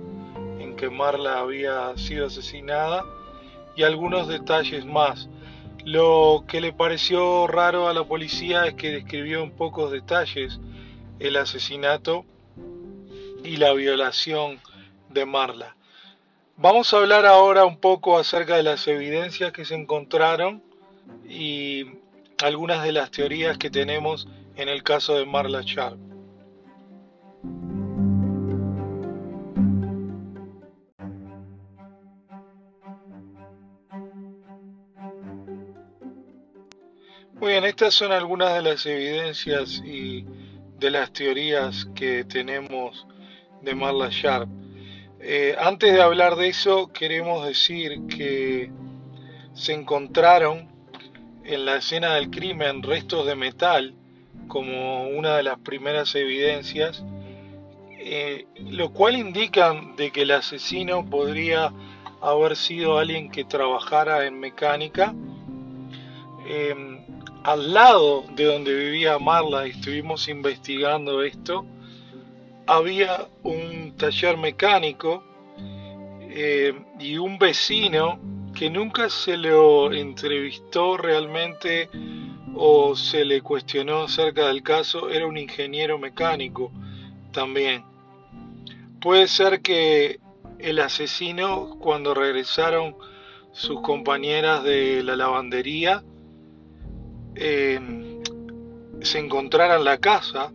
en 0.60 0.76
que 0.76 0.90
Marla 0.90 1.40
había 1.40 1.98
sido 1.98 2.28
asesinada 2.28 3.06
y 3.76 3.84
algunos 3.84 4.28
detalles 4.28 4.86
más. 4.86 5.30
Lo 5.86 6.44
que 6.48 6.60
le 6.60 6.74
pareció 6.74 7.48
raro 7.48 7.88
a 7.88 7.94
la 7.94 8.04
policía 8.04 8.66
es 8.66 8.74
que 8.74 8.92
describió 8.92 9.42
en 9.42 9.52
pocos 9.52 9.92
detalles 9.92 10.60
el 11.20 11.38
asesinato 11.38 12.26
y 13.48 13.56
la 13.56 13.72
violación 13.72 14.60
de 15.10 15.26
Marla. 15.26 15.78
Vamos 16.58 16.94
a 16.94 16.98
hablar 16.98 17.26
ahora 17.26 17.64
un 17.64 17.78
poco 17.78 18.18
acerca 18.18 18.58
de 18.58 18.64
las 18.64 18.86
evidencias 18.90 19.54
que 19.54 19.64
se 19.64 19.76
encontraron 19.76 20.62
y 21.26 21.86
algunas 22.44 22.84
de 22.84 22.92
las 22.92 23.10
teorías 23.10 23.58
que 23.58 23.70
tenemos 23.70 24.28
en 24.58 24.68
el 24.68 24.84
caso 24.84 25.16
de 25.16 25.26
Marla 25.26 25.62
Sharp. 25.64 25.98
Muy 37.40 37.52
bien, 37.52 37.64
estas 37.64 37.94
son 37.94 38.12
algunas 38.12 38.56
de 38.56 38.62
las 38.62 38.86
evidencias 38.86 39.82
y 39.86 40.26
de 40.80 40.92
las 40.92 41.14
teorías 41.14 41.86
que 41.96 42.26
tenemos 42.26 43.08
de 43.62 43.76
Marla 43.76 44.10
Sharp. 44.10 44.50
Eh, 45.20 45.56
antes 45.60 45.94
de 45.94 46.02
hablar 46.02 46.36
de 46.36 46.50
eso, 46.50 46.92
queremos 46.94 47.46
decir 47.46 48.02
que 48.08 48.72
se 49.54 49.74
encontraron 49.74 50.68
en 51.44 51.66
la 51.66 51.78
escena 51.78 52.16
del 52.16 52.30
crimen 52.30 52.84
restos 52.84 53.26
de 53.26 53.36
metal 53.36 53.96
como 54.48 55.08
una 55.08 55.38
de 55.38 55.44
las 55.44 55.60
primeras 55.60 56.14
evidencias, 56.16 57.04
eh, 57.98 58.46
lo 58.70 58.94
cual 58.94 59.16
indica 59.16 59.74
de 59.98 60.12
que 60.12 60.22
el 60.22 60.32
asesino 60.32 61.10
podría 61.10 61.74
haber 62.22 62.56
sido 62.56 62.98
alguien 62.98 63.32
que 63.32 63.44
trabajara 63.44 64.26
en 64.26 64.40
mecánica. 64.40 65.14
Em, 66.48 67.00
al 67.44 67.74
lado 67.74 68.24
de 68.36 68.46
donde 68.46 68.74
vivía 68.74 69.20
Marla, 69.20 69.66
estuvimos 69.66 70.28
investigando 70.28 71.24
esto, 71.24 71.66
había 72.68 73.28
un 73.44 73.96
taller 73.98 74.38
mecánico 74.38 75.24
eh, 76.22 76.74
y 77.00 77.18
un 77.18 77.40
vecino 77.40 78.20
que 78.54 78.70
nunca 78.70 79.10
se 79.10 79.38
lo 79.38 79.92
entrevistó 79.94 80.98
realmente 80.98 81.90
o 82.56 82.96
se 82.96 83.24
le 83.24 83.42
cuestionó 83.42 84.04
acerca 84.04 84.48
del 84.48 84.64
caso, 84.64 85.10
era 85.10 85.26
un 85.26 85.38
ingeniero 85.38 85.98
mecánico 85.98 86.72
también. 87.32 87.84
Puede 89.00 89.28
ser 89.28 89.62
que 89.62 90.20
el 90.60 90.80
asesino, 90.80 91.78
cuando 91.80 92.14
regresaron 92.14 92.96
sus 93.52 93.82
compañeras 93.82 94.64
de 94.64 95.04
la 95.04 95.16
lavandería, 95.16 96.04
eh, 97.36 97.80
se 99.02 99.20
encontrara 99.20 99.76
en 99.76 99.84
la 99.84 100.00
casa 100.00 100.52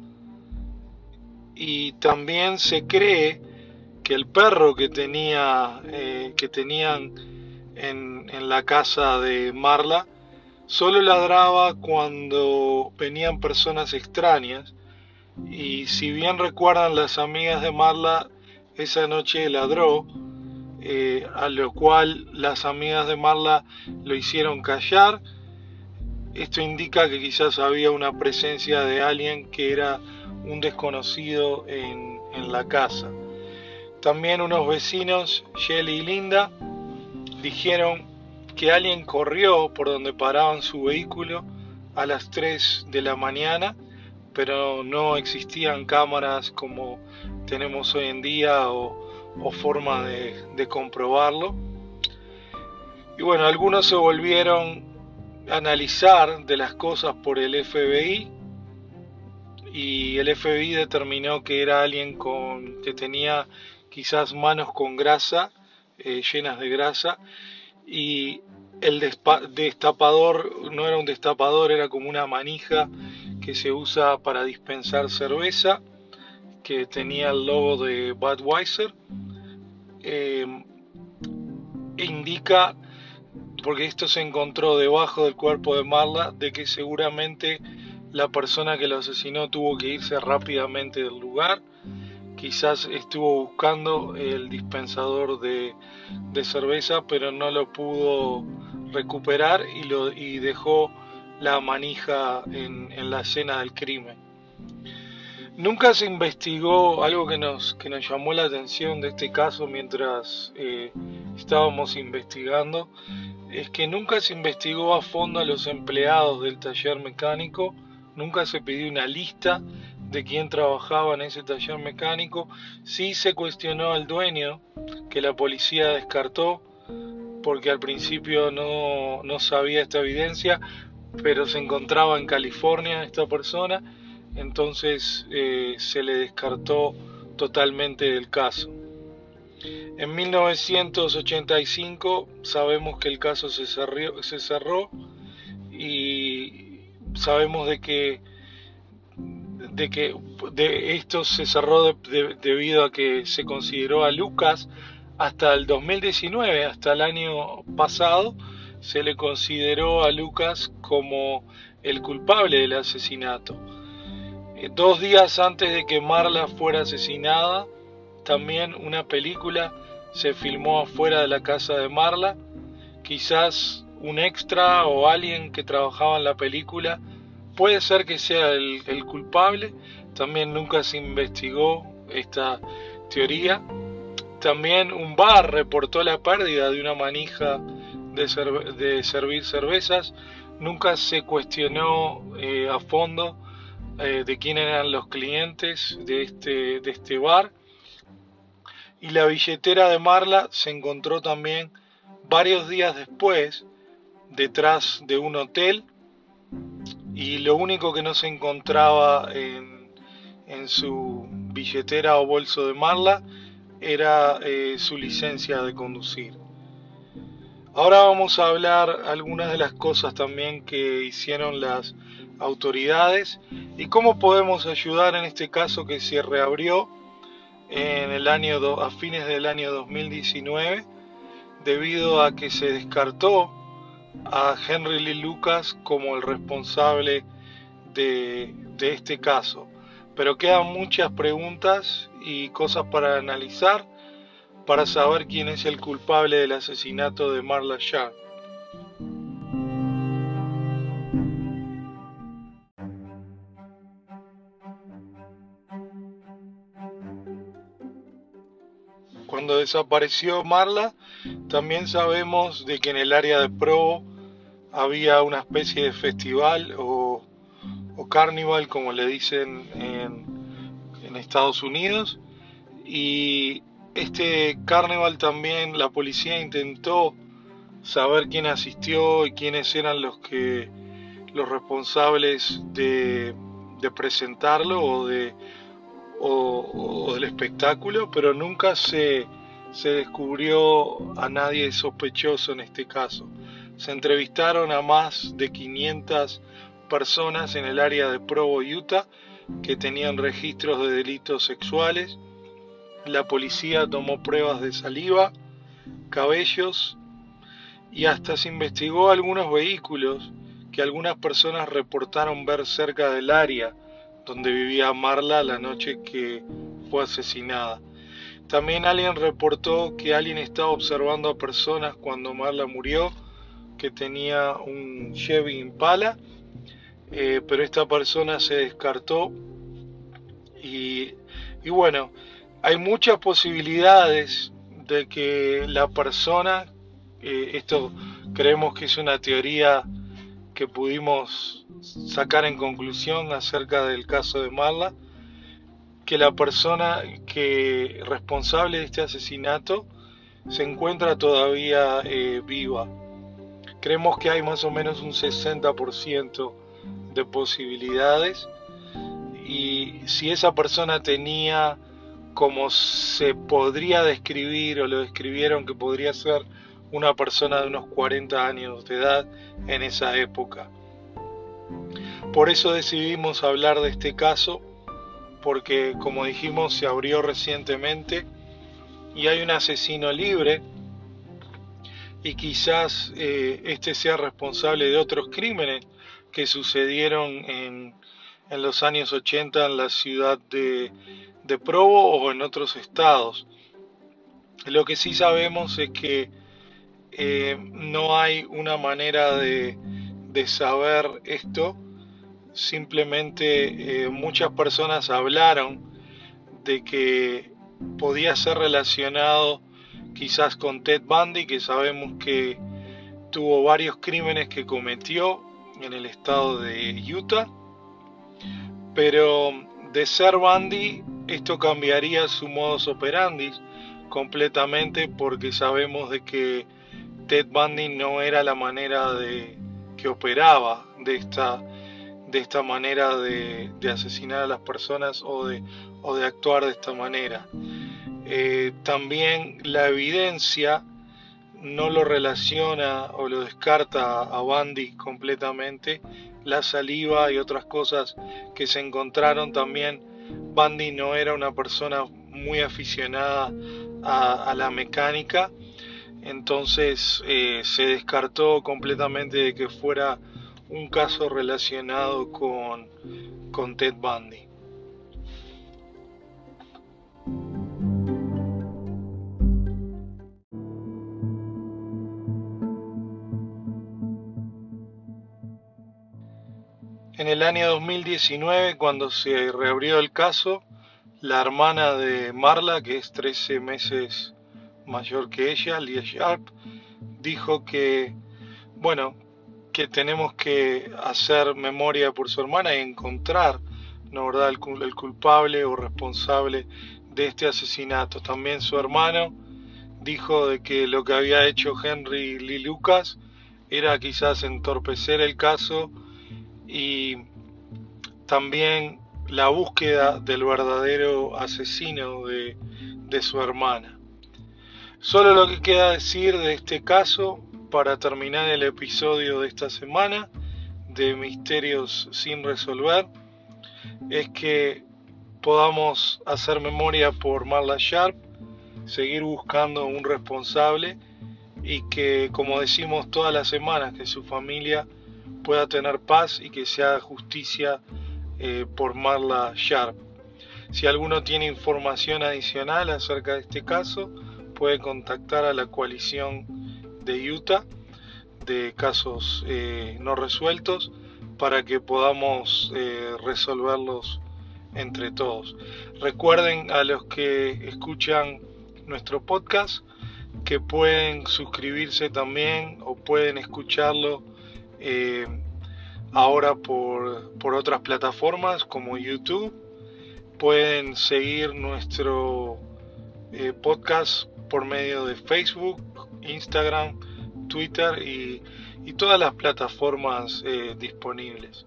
y 1.54 1.92
también 1.92 2.58
se 2.58 2.86
cree 2.86 3.40
que 4.02 4.14
el 4.14 4.26
perro 4.26 4.74
que 4.74 4.88
tenía 4.88 5.80
eh, 5.86 6.34
que 6.36 6.48
tenían 6.48 7.14
en, 7.76 8.48
la 8.48 8.64
casa 8.64 9.20
de 9.20 9.52
Marla 9.52 10.06
solo 10.66 11.00
ladraba 11.00 11.74
cuando 11.74 12.92
venían 12.98 13.40
personas 13.40 13.94
extrañas. 13.94 14.74
Y 15.50 15.86
si 15.86 16.10
bien 16.10 16.38
recuerdan 16.38 16.94
las 16.94 17.18
amigas 17.18 17.62
de 17.62 17.72
Marla 17.72 18.28
esa 18.74 19.06
noche 19.06 19.48
ladró 19.48 20.06
eh, 20.80 21.26
a 21.34 21.48
lo 21.48 21.72
cual 21.72 22.26
las 22.32 22.64
amigas 22.64 23.06
de 23.06 23.16
Marla 23.16 23.64
lo 24.04 24.14
hicieron 24.14 24.62
callar. 24.62 25.22
Esto 26.34 26.60
indica 26.60 27.08
que 27.08 27.20
quizás 27.20 27.58
había 27.58 27.90
una 27.90 28.18
presencia 28.18 28.80
de 28.80 29.02
alguien 29.02 29.50
que 29.50 29.72
era 29.72 30.00
un 30.44 30.60
desconocido 30.60 31.64
en, 31.68 32.12
la 32.50 32.64
casa. 32.66 33.10
También 34.00 34.40
unos 34.40 34.66
vecinos, 34.66 35.44
Shelly 35.56 35.98
y 35.98 36.02
Linda, 36.02 36.50
dijeron 37.40 38.04
que 38.56 38.72
alguien 38.72 39.04
corrió 39.04 39.72
por 39.72 39.88
donde 39.88 40.12
paraban 40.12 40.62
su 40.62 40.84
vehículo 40.84 41.44
a 41.94 42.06
las 42.06 42.30
3 42.30 42.86
de 42.90 43.02
la 43.02 43.16
mañana, 43.16 43.76
pero 44.32 44.82
no 44.82 45.16
existían 45.16 45.84
cámaras 45.84 46.50
como 46.50 46.98
tenemos 47.46 47.94
hoy 47.94 48.06
en 48.06 48.22
día 48.22 48.70
o, 48.70 48.98
o 49.40 49.50
forma 49.50 50.04
de, 50.04 50.42
de 50.56 50.68
comprobarlo. 50.68 51.54
Y 53.18 53.22
bueno, 53.22 53.46
algunos 53.46 53.86
se 53.86 53.94
volvieron 53.94 54.84
a 55.50 55.56
analizar 55.56 56.44
de 56.44 56.56
las 56.56 56.74
cosas 56.74 57.14
por 57.22 57.38
el 57.38 57.62
FBI 57.64 58.41
y 59.72 60.18
el 60.18 60.34
FBI 60.34 60.72
determinó 60.72 61.42
que 61.42 61.62
era 61.62 61.82
alguien 61.82 62.16
con 62.16 62.82
que 62.82 62.92
tenía 62.92 63.46
quizás 63.90 64.34
manos 64.34 64.72
con 64.72 64.96
grasa, 64.96 65.50
eh, 65.98 66.22
llenas 66.32 66.58
de 66.58 66.68
grasa, 66.68 67.18
y 67.86 68.42
el 68.80 69.00
destapador 69.54 70.72
no 70.72 70.86
era 70.86 70.98
un 70.98 71.04
destapador, 71.04 71.72
era 71.72 71.88
como 71.88 72.10
una 72.10 72.26
manija 72.26 72.88
que 73.40 73.54
se 73.54 73.72
usa 73.72 74.18
para 74.18 74.44
dispensar 74.44 75.08
cerveza, 75.10 75.80
que 76.62 76.86
tenía 76.86 77.30
el 77.30 77.46
logo 77.46 77.84
de 77.84 78.12
Budweiser. 78.12 78.94
Eh, 80.02 80.64
indica, 81.98 82.74
porque 83.62 83.84
esto 83.84 84.08
se 84.08 84.20
encontró 84.20 84.76
debajo 84.76 85.24
del 85.24 85.36
cuerpo 85.36 85.76
de 85.76 85.84
Marla, 85.84 86.32
de 86.32 86.52
que 86.52 86.66
seguramente 86.66 87.60
la 88.12 88.28
persona 88.28 88.76
que 88.76 88.88
lo 88.88 88.98
asesinó 88.98 89.48
tuvo 89.48 89.76
que 89.78 89.88
irse 89.88 90.20
rápidamente 90.20 91.02
del 91.02 91.18
lugar. 91.18 91.62
Quizás 92.36 92.88
estuvo 92.90 93.46
buscando 93.46 94.14
el 94.16 94.48
dispensador 94.48 95.40
de, 95.40 95.74
cerveza, 96.44 97.06
pero 97.06 97.32
no 97.32 97.50
lo 97.50 97.72
pudo 97.72 98.44
recuperar 98.92 99.62
y, 99.76 99.84
lo, 99.84 100.12
y 100.12 100.38
dejó 100.38 100.90
la 101.40 101.60
manija 101.60 102.42
en, 102.52 103.10
la 103.10 103.20
escena 103.20 103.60
del 103.60 103.72
crimen. 103.72 104.18
Nunca 105.56 105.94
se 105.94 106.06
investigó 106.06 107.04
algo 107.04 107.26
que 107.26 107.38
nos, 107.38 107.76
llamó 108.08 108.32
la 108.32 108.44
atención 108.44 109.00
de 109.00 109.08
este 109.08 109.30
caso 109.30 109.66
mientras 109.66 110.52
eh, 110.56 110.92
estábamos 111.36 111.96
investigando, 111.96 112.88
es 113.50 113.70
que 113.70 113.86
nunca 113.86 114.20
se 114.20 114.32
investigó 114.32 114.94
a 114.94 115.02
fondo 115.02 115.40
a 115.40 115.44
los 115.44 115.66
empleados 115.66 116.42
del 116.42 116.58
taller 116.58 116.98
mecánico 117.00 117.74
nunca 118.16 118.46
se 118.46 118.60
pidió 118.60 118.88
una 118.88 119.06
lista 119.06 119.60
de 120.10 120.24
quién 120.24 120.48
trabajaba 120.48 121.14
en 121.14 121.22
ese 121.22 121.42
taller 121.42 121.78
mecánico, 121.78 122.48
sí 122.84 123.14
se 123.14 123.34
cuestionó 123.34 123.92
al 123.92 124.06
dueño, 124.06 124.60
que 125.08 125.22
la 125.22 125.34
policía 125.34 125.88
descartó, 125.88 126.62
porque 127.42 127.70
al 127.70 127.80
principio 127.80 128.50
no, 128.50 129.22
no 129.22 129.40
sabía 129.40 129.80
esta 129.80 130.00
evidencia, 130.00 130.60
pero 131.22 131.46
se 131.46 131.58
encontraba 131.58 132.18
en 132.18 132.26
California 132.26 133.02
esta 133.02 133.26
persona, 133.26 133.82
entonces 134.36 135.26
eh, 135.30 135.74
se 135.78 136.02
le 136.02 136.14
descartó 136.14 136.94
totalmente 137.36 138.12
del 138.12 138.30
caso. 138.30 138.70
En 139.64 140.14
1985 140.14 142.28
sabemos 142.42 142.98
que 142.98 143.08
el 143.08 143.18
caso 143.18 143.48
se 143.48 143.66
se 143.66 144.40
cerró 144.40 144.90
y 145.70 146.61
sabemos 147.14 147.68
de 147.68 147.80
que 147.80 148.20
de 149.16 149.88
que 149.88 150.14
de 150.52 150.96
esto 150.96 151.24
se 151.24 151.46
cerró 151.46 151.94
debido 151.94 152.84
a 152.84 152.92
que 152.92 153.24
se 153.24 153.44
consideró 153.44 154.04
a 154.04 154.10
Lucas 154.10 154.68
hasta 155.18 155.54
el 155.54 155.66
2019, 155.66 156.64
hasta 156.64 156.92
el 156.92 157.00
año 157.00 157.62
pasado, 157.76 158.34
se 158.80 159.02
le 159.02 159.16
consideró 159.16 160.04
a 160.04 160.10
Lucas 160.10 160.72
como 160.80 161.44
el 161.82 162.02
culpable 162.02 162.58
del 162.58 162.72
asesinato. 162.74 163.56
Eh, 164.56 164.68
dos 164.74 165.00
días 165.00 165.38
antes 165.38 165.72
de 165.72 165.86
que 165.86 166.00
Marla 166.00 166.48
fuera 166.48 166.82
asesinada, 166.82 167.66
también 168.24 168.74
una 168.74 169.06
película 169.06 169.72
se 170.12 170.34
filmó 170.34 170.80
afuera 170.80 171.20
de 171.20 171.28
la 171.28 171.42
casa 171.42 171.74
de 171.74 171.88
Marla. 171.88 172.36
Quizás 173.02 173.81
un 174.02 174.18
extra 174.18 174.84
o 174.86 175.08
alguien 175.08 175.52
que 175.52 175.62
trabajaba 175.62 176.18
en 176.18 176.24
la 176.24 176.36
película 176.36 177.00
puede 177.56 177.80
ser 177.80 178.04
que 178.04 178.18
sea 178.18 178.52
el, 178.52 179.04
culpable. 179.06 179.72
También 180.14 180.52
nunca 180.52 180.82
se 180.82 180.98
investigó 180.98 181.86
esta 182.10 182.60
teoría. 183.08 183.62
También 184.40 184.92
un 184.92 185.14
bar 185.14 185.52
reportó 185.52 186.02
la 186.02 186.18
pérdida 186.18 186.70
de 186.70 186.80
una 186.80 186.94
manija 186.94 187.60
de, 188.14 189.02
servir 189.02 189.44
cervezas. 189.44 190.12
Nunca 190.58 190.96
se 190.96 191.22
cuestionó 191.22 192.22
eh, 192.38 192.68
a 192.68 192.80
fondo 192.80 193.36
eh, 193.98 194.24
de 194.26 194.38
quién 194.38 194.58
eran 194.58 194.90
los 194.90 195.06
clientes 195.06 195.98
de 196.04 196.22
este, 196.22 196.80
de 196.80 196.90
este 196.90 197.18
bar. 197.18 197.52
Y 199.00 199.10
la 199.10 199.26
billetera 199.26 199.88
de 199.88 199.98
Marla 199.98 200.48
se 200.50 200.70
encontró 200.70 201.20
también 201.20 201.72
varios 202.28 202.68
días 202.68 202.94
después 202.94 203.64
detrás 204.34 205.02
de 205.06 205.18
un 205.18 205.36
hotel 205.36 205.84
y 207.14 207.38
lo 207.38 207.56
único 207.56 207.92
que 207.92 208.02
no 208.02 208.14
se 208.14 208.26
encontraba 208.26 209.32
en, 209.32 209.92
en 210.46 210.68
su 210.68 211.26
billetera 211.30 212.18
o 212.18 212.26
bolso 212.26 212.66
de 212.66 212.74
Marla 212.74 213.22
era 213.80 214.38
eh, 214.42 214.76
su 214.78 214.96
licencia 214.96 215.62
de 215.62 215.74
conducir. 215.74 216.34
Ahora 217.74 218.04
vamos 218.04 218.38
a 218.38 218.48
hablar 218.48 218.90
algunas 219.06 219.50
de 219.50 219.58
las 219.58 219.72
cosas 219.72 220.14
también 220.14 220.64
que 220.64 221.04
hicieron 221.04 221.60
las 221.60 221.94
autoridades 222.38 223.40
y 223.76 223.86
cómo 223.86 224.18
podemos 224.18 224.66
ayudar 224.66 225.14
en 225.14 225.24
este 225.24 225.48
caso 225.50 225.84
que 225.86 226.00
se 226.00 226.22
reabrió 226.22 226.88
en 227.70 228.10
el 228.10 228.28
año 228.28 228.58
a 228.80 228.90
fines 228.90 229.26
del 229.26 229.46
año 229.46 229.72
2019 229.72 230.84
debido 231.64 232.22
a 232.22 232.36
que 232.36 232.50
se 232.50 232.70
descartó 232.72 233.50
a 234.24 234.56
Henry 234.68 235.00
Lee 235.00 235.14
Lucas 235.14 235.76
como 235.84 236.16
el 236.16 236.22
responsable 236.22 237.24
de, 237.94 238.54
este 238.80 239.18
caso. 239.18 239.68
Pero 240.14 240.36
quedan 240.36 240.66
muchas 240.66 241.10
preguntas 241.12 242.10
y 242.24 242.48
cosas 242.50 242.86
para 242.90 243.18
analizar 243.18 243.86
para 244.66 244.86
saber 244.86 245.26
quién 245.26 245.48
es 245.48 245.64
el 245.64 245.80
culpable 245.80 246.36
del 246.36 246.52
asesinato 246.52 247.32
de 247.32 247.42
Marla 247.42 247.76
Sharp. 247.78 248.14
Desapareció 259.62 260.44
Marla, 260.44 260.94
también 261.48 261.88
sabemos 261.88 262.66
de 262.66 262.78
que 262.78 262.90
en 262.90 262.96
el 262.96 263.12
área 263.12 263.40
de 263.40 263.48
Provo 263.48 264.04
había 264.72 265.22
una 265.22 265.40
especie 265.40 265.84
de 265.84 265.92
festival 265.92 266.74
o, 266.78 267.24
o 267.96 268.08
carnival, 268.08 268.68
como 268.68 268.92
le 268.92 269.06
dicen 269.06 269.68
en, 269.74 270.32
Estados 271.16 271.62
Unidos, 271.62 272.18
y 272.86 273.62
este 273.94 274.58
carnaval 274.64 275.18
también 275.18 275.78
la 275.78 275.90
policía 275.90 276.40
intentó 276.40 277.14
saber 277.82 278.28
quién 278.28 278.46
asistió 278.46 279.26
y 279.26 279.32
quiénes 279.32 279.74
eran 279.74 280.00
los 280.00 280.18
que 280.18 280.70
los 281.34 281.48
responsables 281.48 282.62
de, 282.72 283.34
presentarlo 283.94 284.82
o 284.82 285.06
del 287.14 287.24
espectáculo, 287.24 288.10
pero 288.10 288.32
nunca 288.32 288.74
se, 288.74 289.26
se 289.72 289.90
descubrió 289.90 291.18
a 291.20 291.28
nadie 291.28 291.72
sospechoso 291.72 292.52
en 292.52 292.60
este 292.60 292.86
caso. 292.86 293.28
Se 293.76 293.90
entrevistaron 293.90 294.70
a 294.70 294.82
más 294.82 295.34
de 295.36 295.50
500 295.50 296.42
personas 296.88 297.54
en 297.56 297.64
el 297.64 297.80
área 297.80 298.10
de 298.10 298.20
Provo, 298.20 298.58
Utah, 298.58 299.06
que 299.62 299.76
tenían 299.76 300.18
registros 300.18 300.78
de 300.80 300.92
delitos 300.92 301.44
sexuales. 301.44 302.18
La 303.06 303.26
policía 303.26 303.86
tomó 303.86 304.22
pruebas 304.22 304.60
de 304.60 304.72
saliva, 304.72 305.32
cabellos 306.10 306.96
y 307.90 308.04
hasta 308.04 308.36
se 308.36 308.48
investigó 308.48 309.10
algunos 309.10 309.52
vehículos 309.52 310.30
que 310.70 310.82
algunas 310.82 311.16
personas 311.16 311.68
reportaron 311.68 312.46
ver 312.46 312.66
cerca 312.66 313.10
del 313.10 313.30
área 313.30 313.74
donde 314.24 314.52
vivía 314.52 314.92
Marla 314.92 315.42
la 315.42 315.58
noche 315.58 316.00
que 316.02 316.42
fue 316.90 317.04
asesinada. 317.04 317.80
También 318.52 318.84
alguien 318.84 319.16
reportó 319.16 319.96
que 319.96 320.14
alguien 320.14 320.36
estaba 320.36 320.68
observando 320.68 321.30
a 321.30 321.38
personas 321.38 321.94
cuando 321.94 322.34
Marla 322.34 322.66
murió, 322.66 323.10
que 323.78 323.90
tenía 323.90 324.58
un 324.58 325.14
Chevy 325.14 325.58
Impala, 325.58 326.18
eh, 327.10 327.40
pero 327.48 327.62
esta 327.64 327.88
persona 327.88 328.38
se 328.40 328.56
descartó 328.56 329.32
y, 330.62 331.14
bueno, 331.66 332.12
hay 332.60 332.76
muchas 332.76 333.16
posibilidades 333.20 334.52
de 334.86 335.08
que 335.08 335.64
la 335.66 335.88
persona, 335.88 336.66
eh, 337.22 337.52
esto 337.54 337.90
creemos 338.34 338.74
que 338.74 338.84
es 338.84 338.98
una 338.98 339.18
teoría 339.18 339.82
que 340.52 340.68
pudimos 340.68 341.64
sacar 341.80 342.44
en 342.44 342.58
conclusión 342.58 343.32
acerca 343.32 343.86
del 343.86 344.06
caso 344.06 344.42
de 344.42 344.50
Marla, 344.50 344.92
que 346.04 346.18
la 346.18 346.32
persona 346.32 347.02
que 347.26 348.02
responsable 348.06 348.78
de 348.78 348.84
este 348.84 349.02
asesinato 349.02 349.86
se 350.48 350.62
encuentra 350.62 351.16
todavía 351.16 352.00
eh, 352.04 352.42
viva. 352.44 352.88
Creemos 353.80 354.18
que 354.18 354.30
hay 354.30 354.42
más 354.42 354.64
o 354.64 354.70
menos 354.70 355.00
un 355.02 355.12
60% 355.12 356.52
de 357.14 357.24
posibilidades 357.24 358.48
y 359.44 360.00
si 360.06 360.30
esa 360.30 360.54
persona 360.54 361.02
tenía 361.02 361.78
como 362.34 362.70
se 362.70 363.34
podría 363.34 364.02
describir 364.02 364.80
o 364.80 364.86
lo 364.86 365.00
describieron 365.00 365.66
que 365.66 365.74
podría 365.74 366.14
ser 366.14 366.42
una 366.90 367.14
persona 367.14 367.60
de 367.60 367.66
unos 367.66 367.86
40 367.86 368.46
años 368.46 368.84
de 368.84 368.96
edad 368.96 369.26
en 369.66 369.82
esa 369.82 370.16
época. 370.16 370.68
Por 372.32 372.48
eso 372.48 372.72
decidimos 372.72 373.44
hablar 373.44 373.80
de 373.80 373.90
este 373.90 374.14
caso, 374.14 374.62
porque 375.42 375.94
como 376.00 376.24
dijimos 376.24 376.74
se 376.74 376.86
abrió 376.86 377.20
recientemente 377.20 378.24
y 379.14 379.26
hay 379.26 379.42
un 379.42 379.50
asesino 379.50 380.10
libre 380.10 380.62
y 382.22 382.34
quizás 382.34 383.12
eh, 383.16 383.60
este 383.64 383.94
sea 383.94 384.16
responsable 384.16 384.86
de 384.86 384.96
otros 384.96 385.28
crímenes 385.30 385.84
que 386.30 386.46
sucedieron 386.46 387.30
en, 387.30 387.94
en 388.48 388.62
los 388.62 388.82
años 388.82 389.12
80 389.12 389.66
en 389.66 389.76
la 389.76 389.90
ciudad 389.90 390.38
de, 390.50 390.92
de 391.44 391.58
Provo 391.58 392.16
o 392.16 392.30
en 392.30 392.42
otros 392.42 392.76
estados. 392.76 393.46
Lo 394.66 394.84
que 394.84 394.96
sí 394.96 395.14
sabemos 395.14 395.78
es 395.78 395.90
que 395.90 396.30
eh, 397.10 397.58
no 397.60 398.18
hay 398.18 398.44
una 398.48 398.76
manera 398.76 399.36
de, 399.36 399.76
de 400.32 400.46
saber 400.46 401.20
esto, 401.24 401.76
simplemente 402.52 404.04
eh, 404.04 404.08
muchas 404.08 404.50
personas 404.52 405.10
hablaron 405.10 405.80
de 406.64 406.84
que 406.84 407.52
podía 407.98 408.36
ser 408.36 408.58
relacionado 408.58 409.62
quizás 410.14 410.56
con 410.56 410.82
Ted 410.84 411.02
Bundy, 411.02 411.46
que 411.46 411.60
sabemos 411.60 412.14
que 412.18 412.58
tuvo 413.30 413.62
varios 413.62 413.96
crímenes 413.96 414.48
que 414.48 414.66
cometió 414.66 415.42
en 415.80 415.92
el 415.92 416.06
estado 416.06 416.60
de 416.60 417.02
Utah, 417.14 417.48
pero 418.94 419.52
de 419.92 420.06
ser 420.06 420.36
Bundy 420.36 421.02
esto 421.28 421.58
cambiaría 421.58 422.28
su 422.28 422.48
modus 422.48 422.88
operandi 422.88 423.52
completamente 424.08 425.08
porque 425.08 425.52
sabemos 425.52 426.10
de 426.10 426.20
que 426.22 426.66
Ted 427.26 427.46
Bundy 427.46 427.88
no 427.88 428.20
era 428.20 428.42
la 428.42 428.54
manera 428.54 429.14
de 429.14 429.56
que 429.96 430.08
operaba 430.08 430.84
de 430.98 431.16
esta 431.16 431.62
de 432.32 432.38
esta 432.38 432.62
manera 432.62 433.16
de, 433.18 433.70
asesinar 433.92 434.42
a 434.42 434.46
las 434.46 434.60
personas 434.60 435.22
o 435.24 435.46
de, 435.46 435.62
actuar 436.24 436.64
de 436.64 436.70
esta 436.72 436.94
manera. 436.94 437.46
Eh, 438.24 438.72
también 438.82 439.58
la 439.64 439.88
evidencia 439.88 440.82
no 441.60 441.90
lo 441.90 442.04
relaciona 442.04 443.04
o 443.12 443.28
lo 443.28 443.44
descarta 443.44 444.22
a 444.22 444.40
Bundy 444.40 444.92
completamente. 444.96 446.00
La 446.44 446.62
saliva 446.62 447.30
y 447.30 447.36
otras 447.36 447.66
cosas 447.66 448.16
que 448.54 448.66
se 448.66 448.80
encontraron 448.80 449.52
también 449.52 450.00
Bundy 450.54 450.90
no 450.90 451.14
era 451.14 451.34
una 451.34 451.52
persona 451.52 452.04
muy 452.04 452.60
aficionada 452.60 453.52
a, 454.02 454.50
a 454.50 454.54
la 454.54 454.70
mecánica, 454.70 455.50
entonces 456.22 457.22
eh, 457.26 457.60
se 457.64 457.84
descartó 457.84 458.62
completamente 458.62 459.36
de 459.36 459.54
que 459.54 459.68
fuera 459.68 460.18
un 460.72 460.88
caso 460.88 461.28
relacionado 461.28 462.32
con, 462.32 462.88
con 463.52 463.76
Ted 463.76 463.94
Bundy. 463.94 464.48
En 477.18 477.28
el 477.28 477.42
año 477.42 477.68
2019, 477.68 478.78
cuando 478.78 479.10
se 479.10 479.52
reabrió 479.52 479.98
el 479.98 480.10
caso, 480.10 480.62
la 481.20 481.42
hermana 481.42 481.92
de 481.92 482.32
Marla, 482.32 482.80
que 482.80 482.96
es 482.96 483.12
13 483.12 483.60
meses 483.60 484.34
mayor 484.86 485.28
que 485.28 485.52
ella, 485.52 485.78
Lia 485.80 486.00
Sharp, 486.02 486.48
dijo 487.20 487.66
que, 487.66 488.14
bueno, 488.76 489.14
que 489.72 489.88
tenemos 489.88 490.34
que 490.34 490.92
hacer 491.02 491.54
memoria 491.54 492.12
por 492.12 492.28
su 492.28 492.40
hermana 492.40 492.74
y 492.74 492.80
encontrar, 492.80 493.60
¿no 494.10 494.26
verdad?, 494.26 494.50
el, 494.50 494.58
culpable 494.58 495.64
o 495.64 495.74
responsable 495.74 496.66
de 497.14 497.26
este 497.26 497.46
asesinato. 497.46 498.20
También 498.20 498.60
su 498.60 498.78
hermano 498.78 499.34
dijo 500.00 500.48
de 500.48 500.62
que 500.62 500.86
lo 500.86 501.04
que 501.04 501.14
había 501.14 501.46
hecho 501.46 501.72
Henry 501.82 502.38
Lee 502.38 502.58
Lucas 502.58 503.18
era 503.70 503.98
quizás 503.98 504.42
entorpecer 504.42 505.20
el 505.20 505.36
caso 505.36 505.90
y 506.68 507.16
también 508.26 509.00
la 509.28 509.48
búsqueda 509.48 510.20
del 510.20 510.44
verdadero 510.44 511.38
asesino 511.38 512.26
de, 512.26 512.56
de, 513.08 513.22
su 513.22 513.40
hermana. 513.40 513.98
Solo 515.00 515.34
lo 515.34 515.48
que 515.48 515.62
queda 515.62 515.92
decir 515.92 516.36
de 516.36 516.54
este 516.54 516.84
caso 516.84 517.40
para 517.72 517.96
terminar 517.96 518.50
el 518.50 518.64
episodio 518.64 519.40
de 519.40 519.48
esta 519.48 519.70
semana 519.70 520.28
de 520.90 521.16
Misterios 521.16 522.06
sin 522.12 522.44
resolver 522.44 523.06
es 524.10 524.28
que 524.28 524.84
podamos 525.40 526.20
hacer 526.26 526.60
memoria 526.60 527.12
por 527.12 527.46
Marla 527.46 527.76
Sharp, 527.78 528.14
seguir 528.84 529.22
buscando 529.22 529.86
un 529.86 530.04
responsable 530.04 530.98
y 531.62 531.88
que, 531.88 532.28
como 532.30 532.60
decimos 532.60 533.10
todas 533.10 533.32
las 533.32 533.48
semanas, 533.48 533.94
que 533.94 534.04
su 534.04 534.22
familia 534.22 534.86
pueda 535.42 535.66
tener 535.66 535.98
paz 535.98 536.40
y 536.44 536.50
que 536.50 536.66
se 536.66 536.82
haga 536.82 537.00
justicia 537.00 537.80
eh, 538.38 538.66
por 538.76 538.92
Marla 538.92 539.54
Sharp. 539.56 539.96
Si 540.72 540.86
alguno 540.86 541.24
tiene 541.24 541.46
información 541.46 542.22
adicional 542.22 542.90
acerca 542.90 543.32
de 543.32 543.40
este 543.40 543.64
caso, 543.64 544.10
puede 544.54 544.78
contactar 544.78 545.46
a 545.46 545.54
la 545.54 545.68
coalición 545.68 546.61
de 547.04 547.32
Utah. 547.32 547.64
de 548.46 548.74
casos 548.74 549.44
eh, 549.46 549.96
no 550.00 550.16
resueltos 550.16 550.90
para 551.38 551.62
que 551.64 551.78
podamos 551.78 552.72
eh, 552.74 553.14
resolverlos 553.24 554.20
entre 554.74 555.12
todos. 555.12 555.54
Recuerden 556.00 556.72
a 556.72 556.82
los 556.82 557.04
que 557.04 557.52
escuchan 557.68 558.40
nuestro 558.86 559.22
podcast 559.22 559.84
que 560.44 560.58
pueden 560.58 561.26
suscribirse 561.28 562.10
también 562.10 562.78
o 562.84 562.96
pueden 562.96 563.38
escucharlo 563.38 564.24
eh, 564.80 565.26
ahora 566.12 566.56
por, 566.56 567.32
por 567.38 567.54
otras 567.54 567.80
plataformas 567.82 568.64
como 568.64 568.98
YouTube. 568.98 569.54
Pueden 570.38 570.96
seguir 570.96 571.54
nuestro 571.54 572.58
podcast 573.62 574.31
por 574.52 574.66
medio 574.66 575.06
de 575.06 575.16
Facebook, 575.16 575.80
Instagram, 576.20 577.00
Twitter 577.48 578.06
y, 578.06 578.42
todas 578.98 579.18
las 579.18 579.32
plataformas 579.32 580.42
eh, 580.44 580.76
disponibles. 580.78 581.64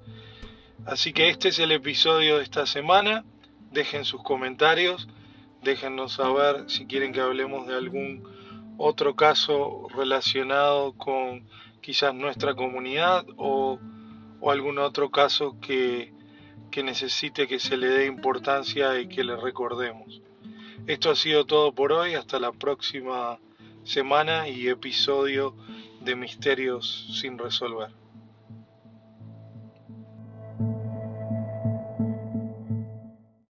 Así 0.85 1.11
que 1.11 1.29
este 1.29 1.47
es 1.47 1.57
el 1.57 1.71
episodio 1.71 2.37
de 2.37 2.43
esta 2.43 2.67
semana. 2.67 3.25
Dejen 3.71 4.05
sus 4.05 4.21
comentarios, 4.21 5.07
déjennos 5.63 6.13
saber 6.13 6.69
si 6.69 6.85
quieren 6.85 7.11
que 7.11 7.21
hablemos 7.21 7.65
de 7.65 7.73
algún 7.73 8.23
otro 8.77 9.15
caso 9.15 9.87
relacionado 9.95 10.93
con 10.93 11.47
quizás 11.81 12.13
nuestra 12.13 12.53
comunidad 12.53 13.25
o, 13.35 13.79
o 14.39 14.51
algún 14.51 14.77
otro 14.77 15.09
caso 15.09 15.57
que, 15.59 16.13
que 16.69 16.83
necesite 16.83 17.47
que 17.47 17.57
se 17.57 17.77
le 17.77 17.87
dé 17.87 18.05
importancia 18.05 18.99
y 18.99 19.07
que 19.07 19.23
le 19.23 19.35
recordemos. 19.35 20.21
Esto 20.87 21.09
ha 21.09 21.15
sido 21.15 21.45
todo 21.45 21.73
por 21.73 21.91
hoy, 21.91 22.13
hasta 22.13 22.39
la 22.39 22.51
próxima 22.51 23.39
semana 23.83 24.47
y 24.47 24.67
episodio 24.67 25.55
de 26.01 26.15
Misterios 26.15 27.07
sin 27.19 27.39
resolver. 27.39 28.04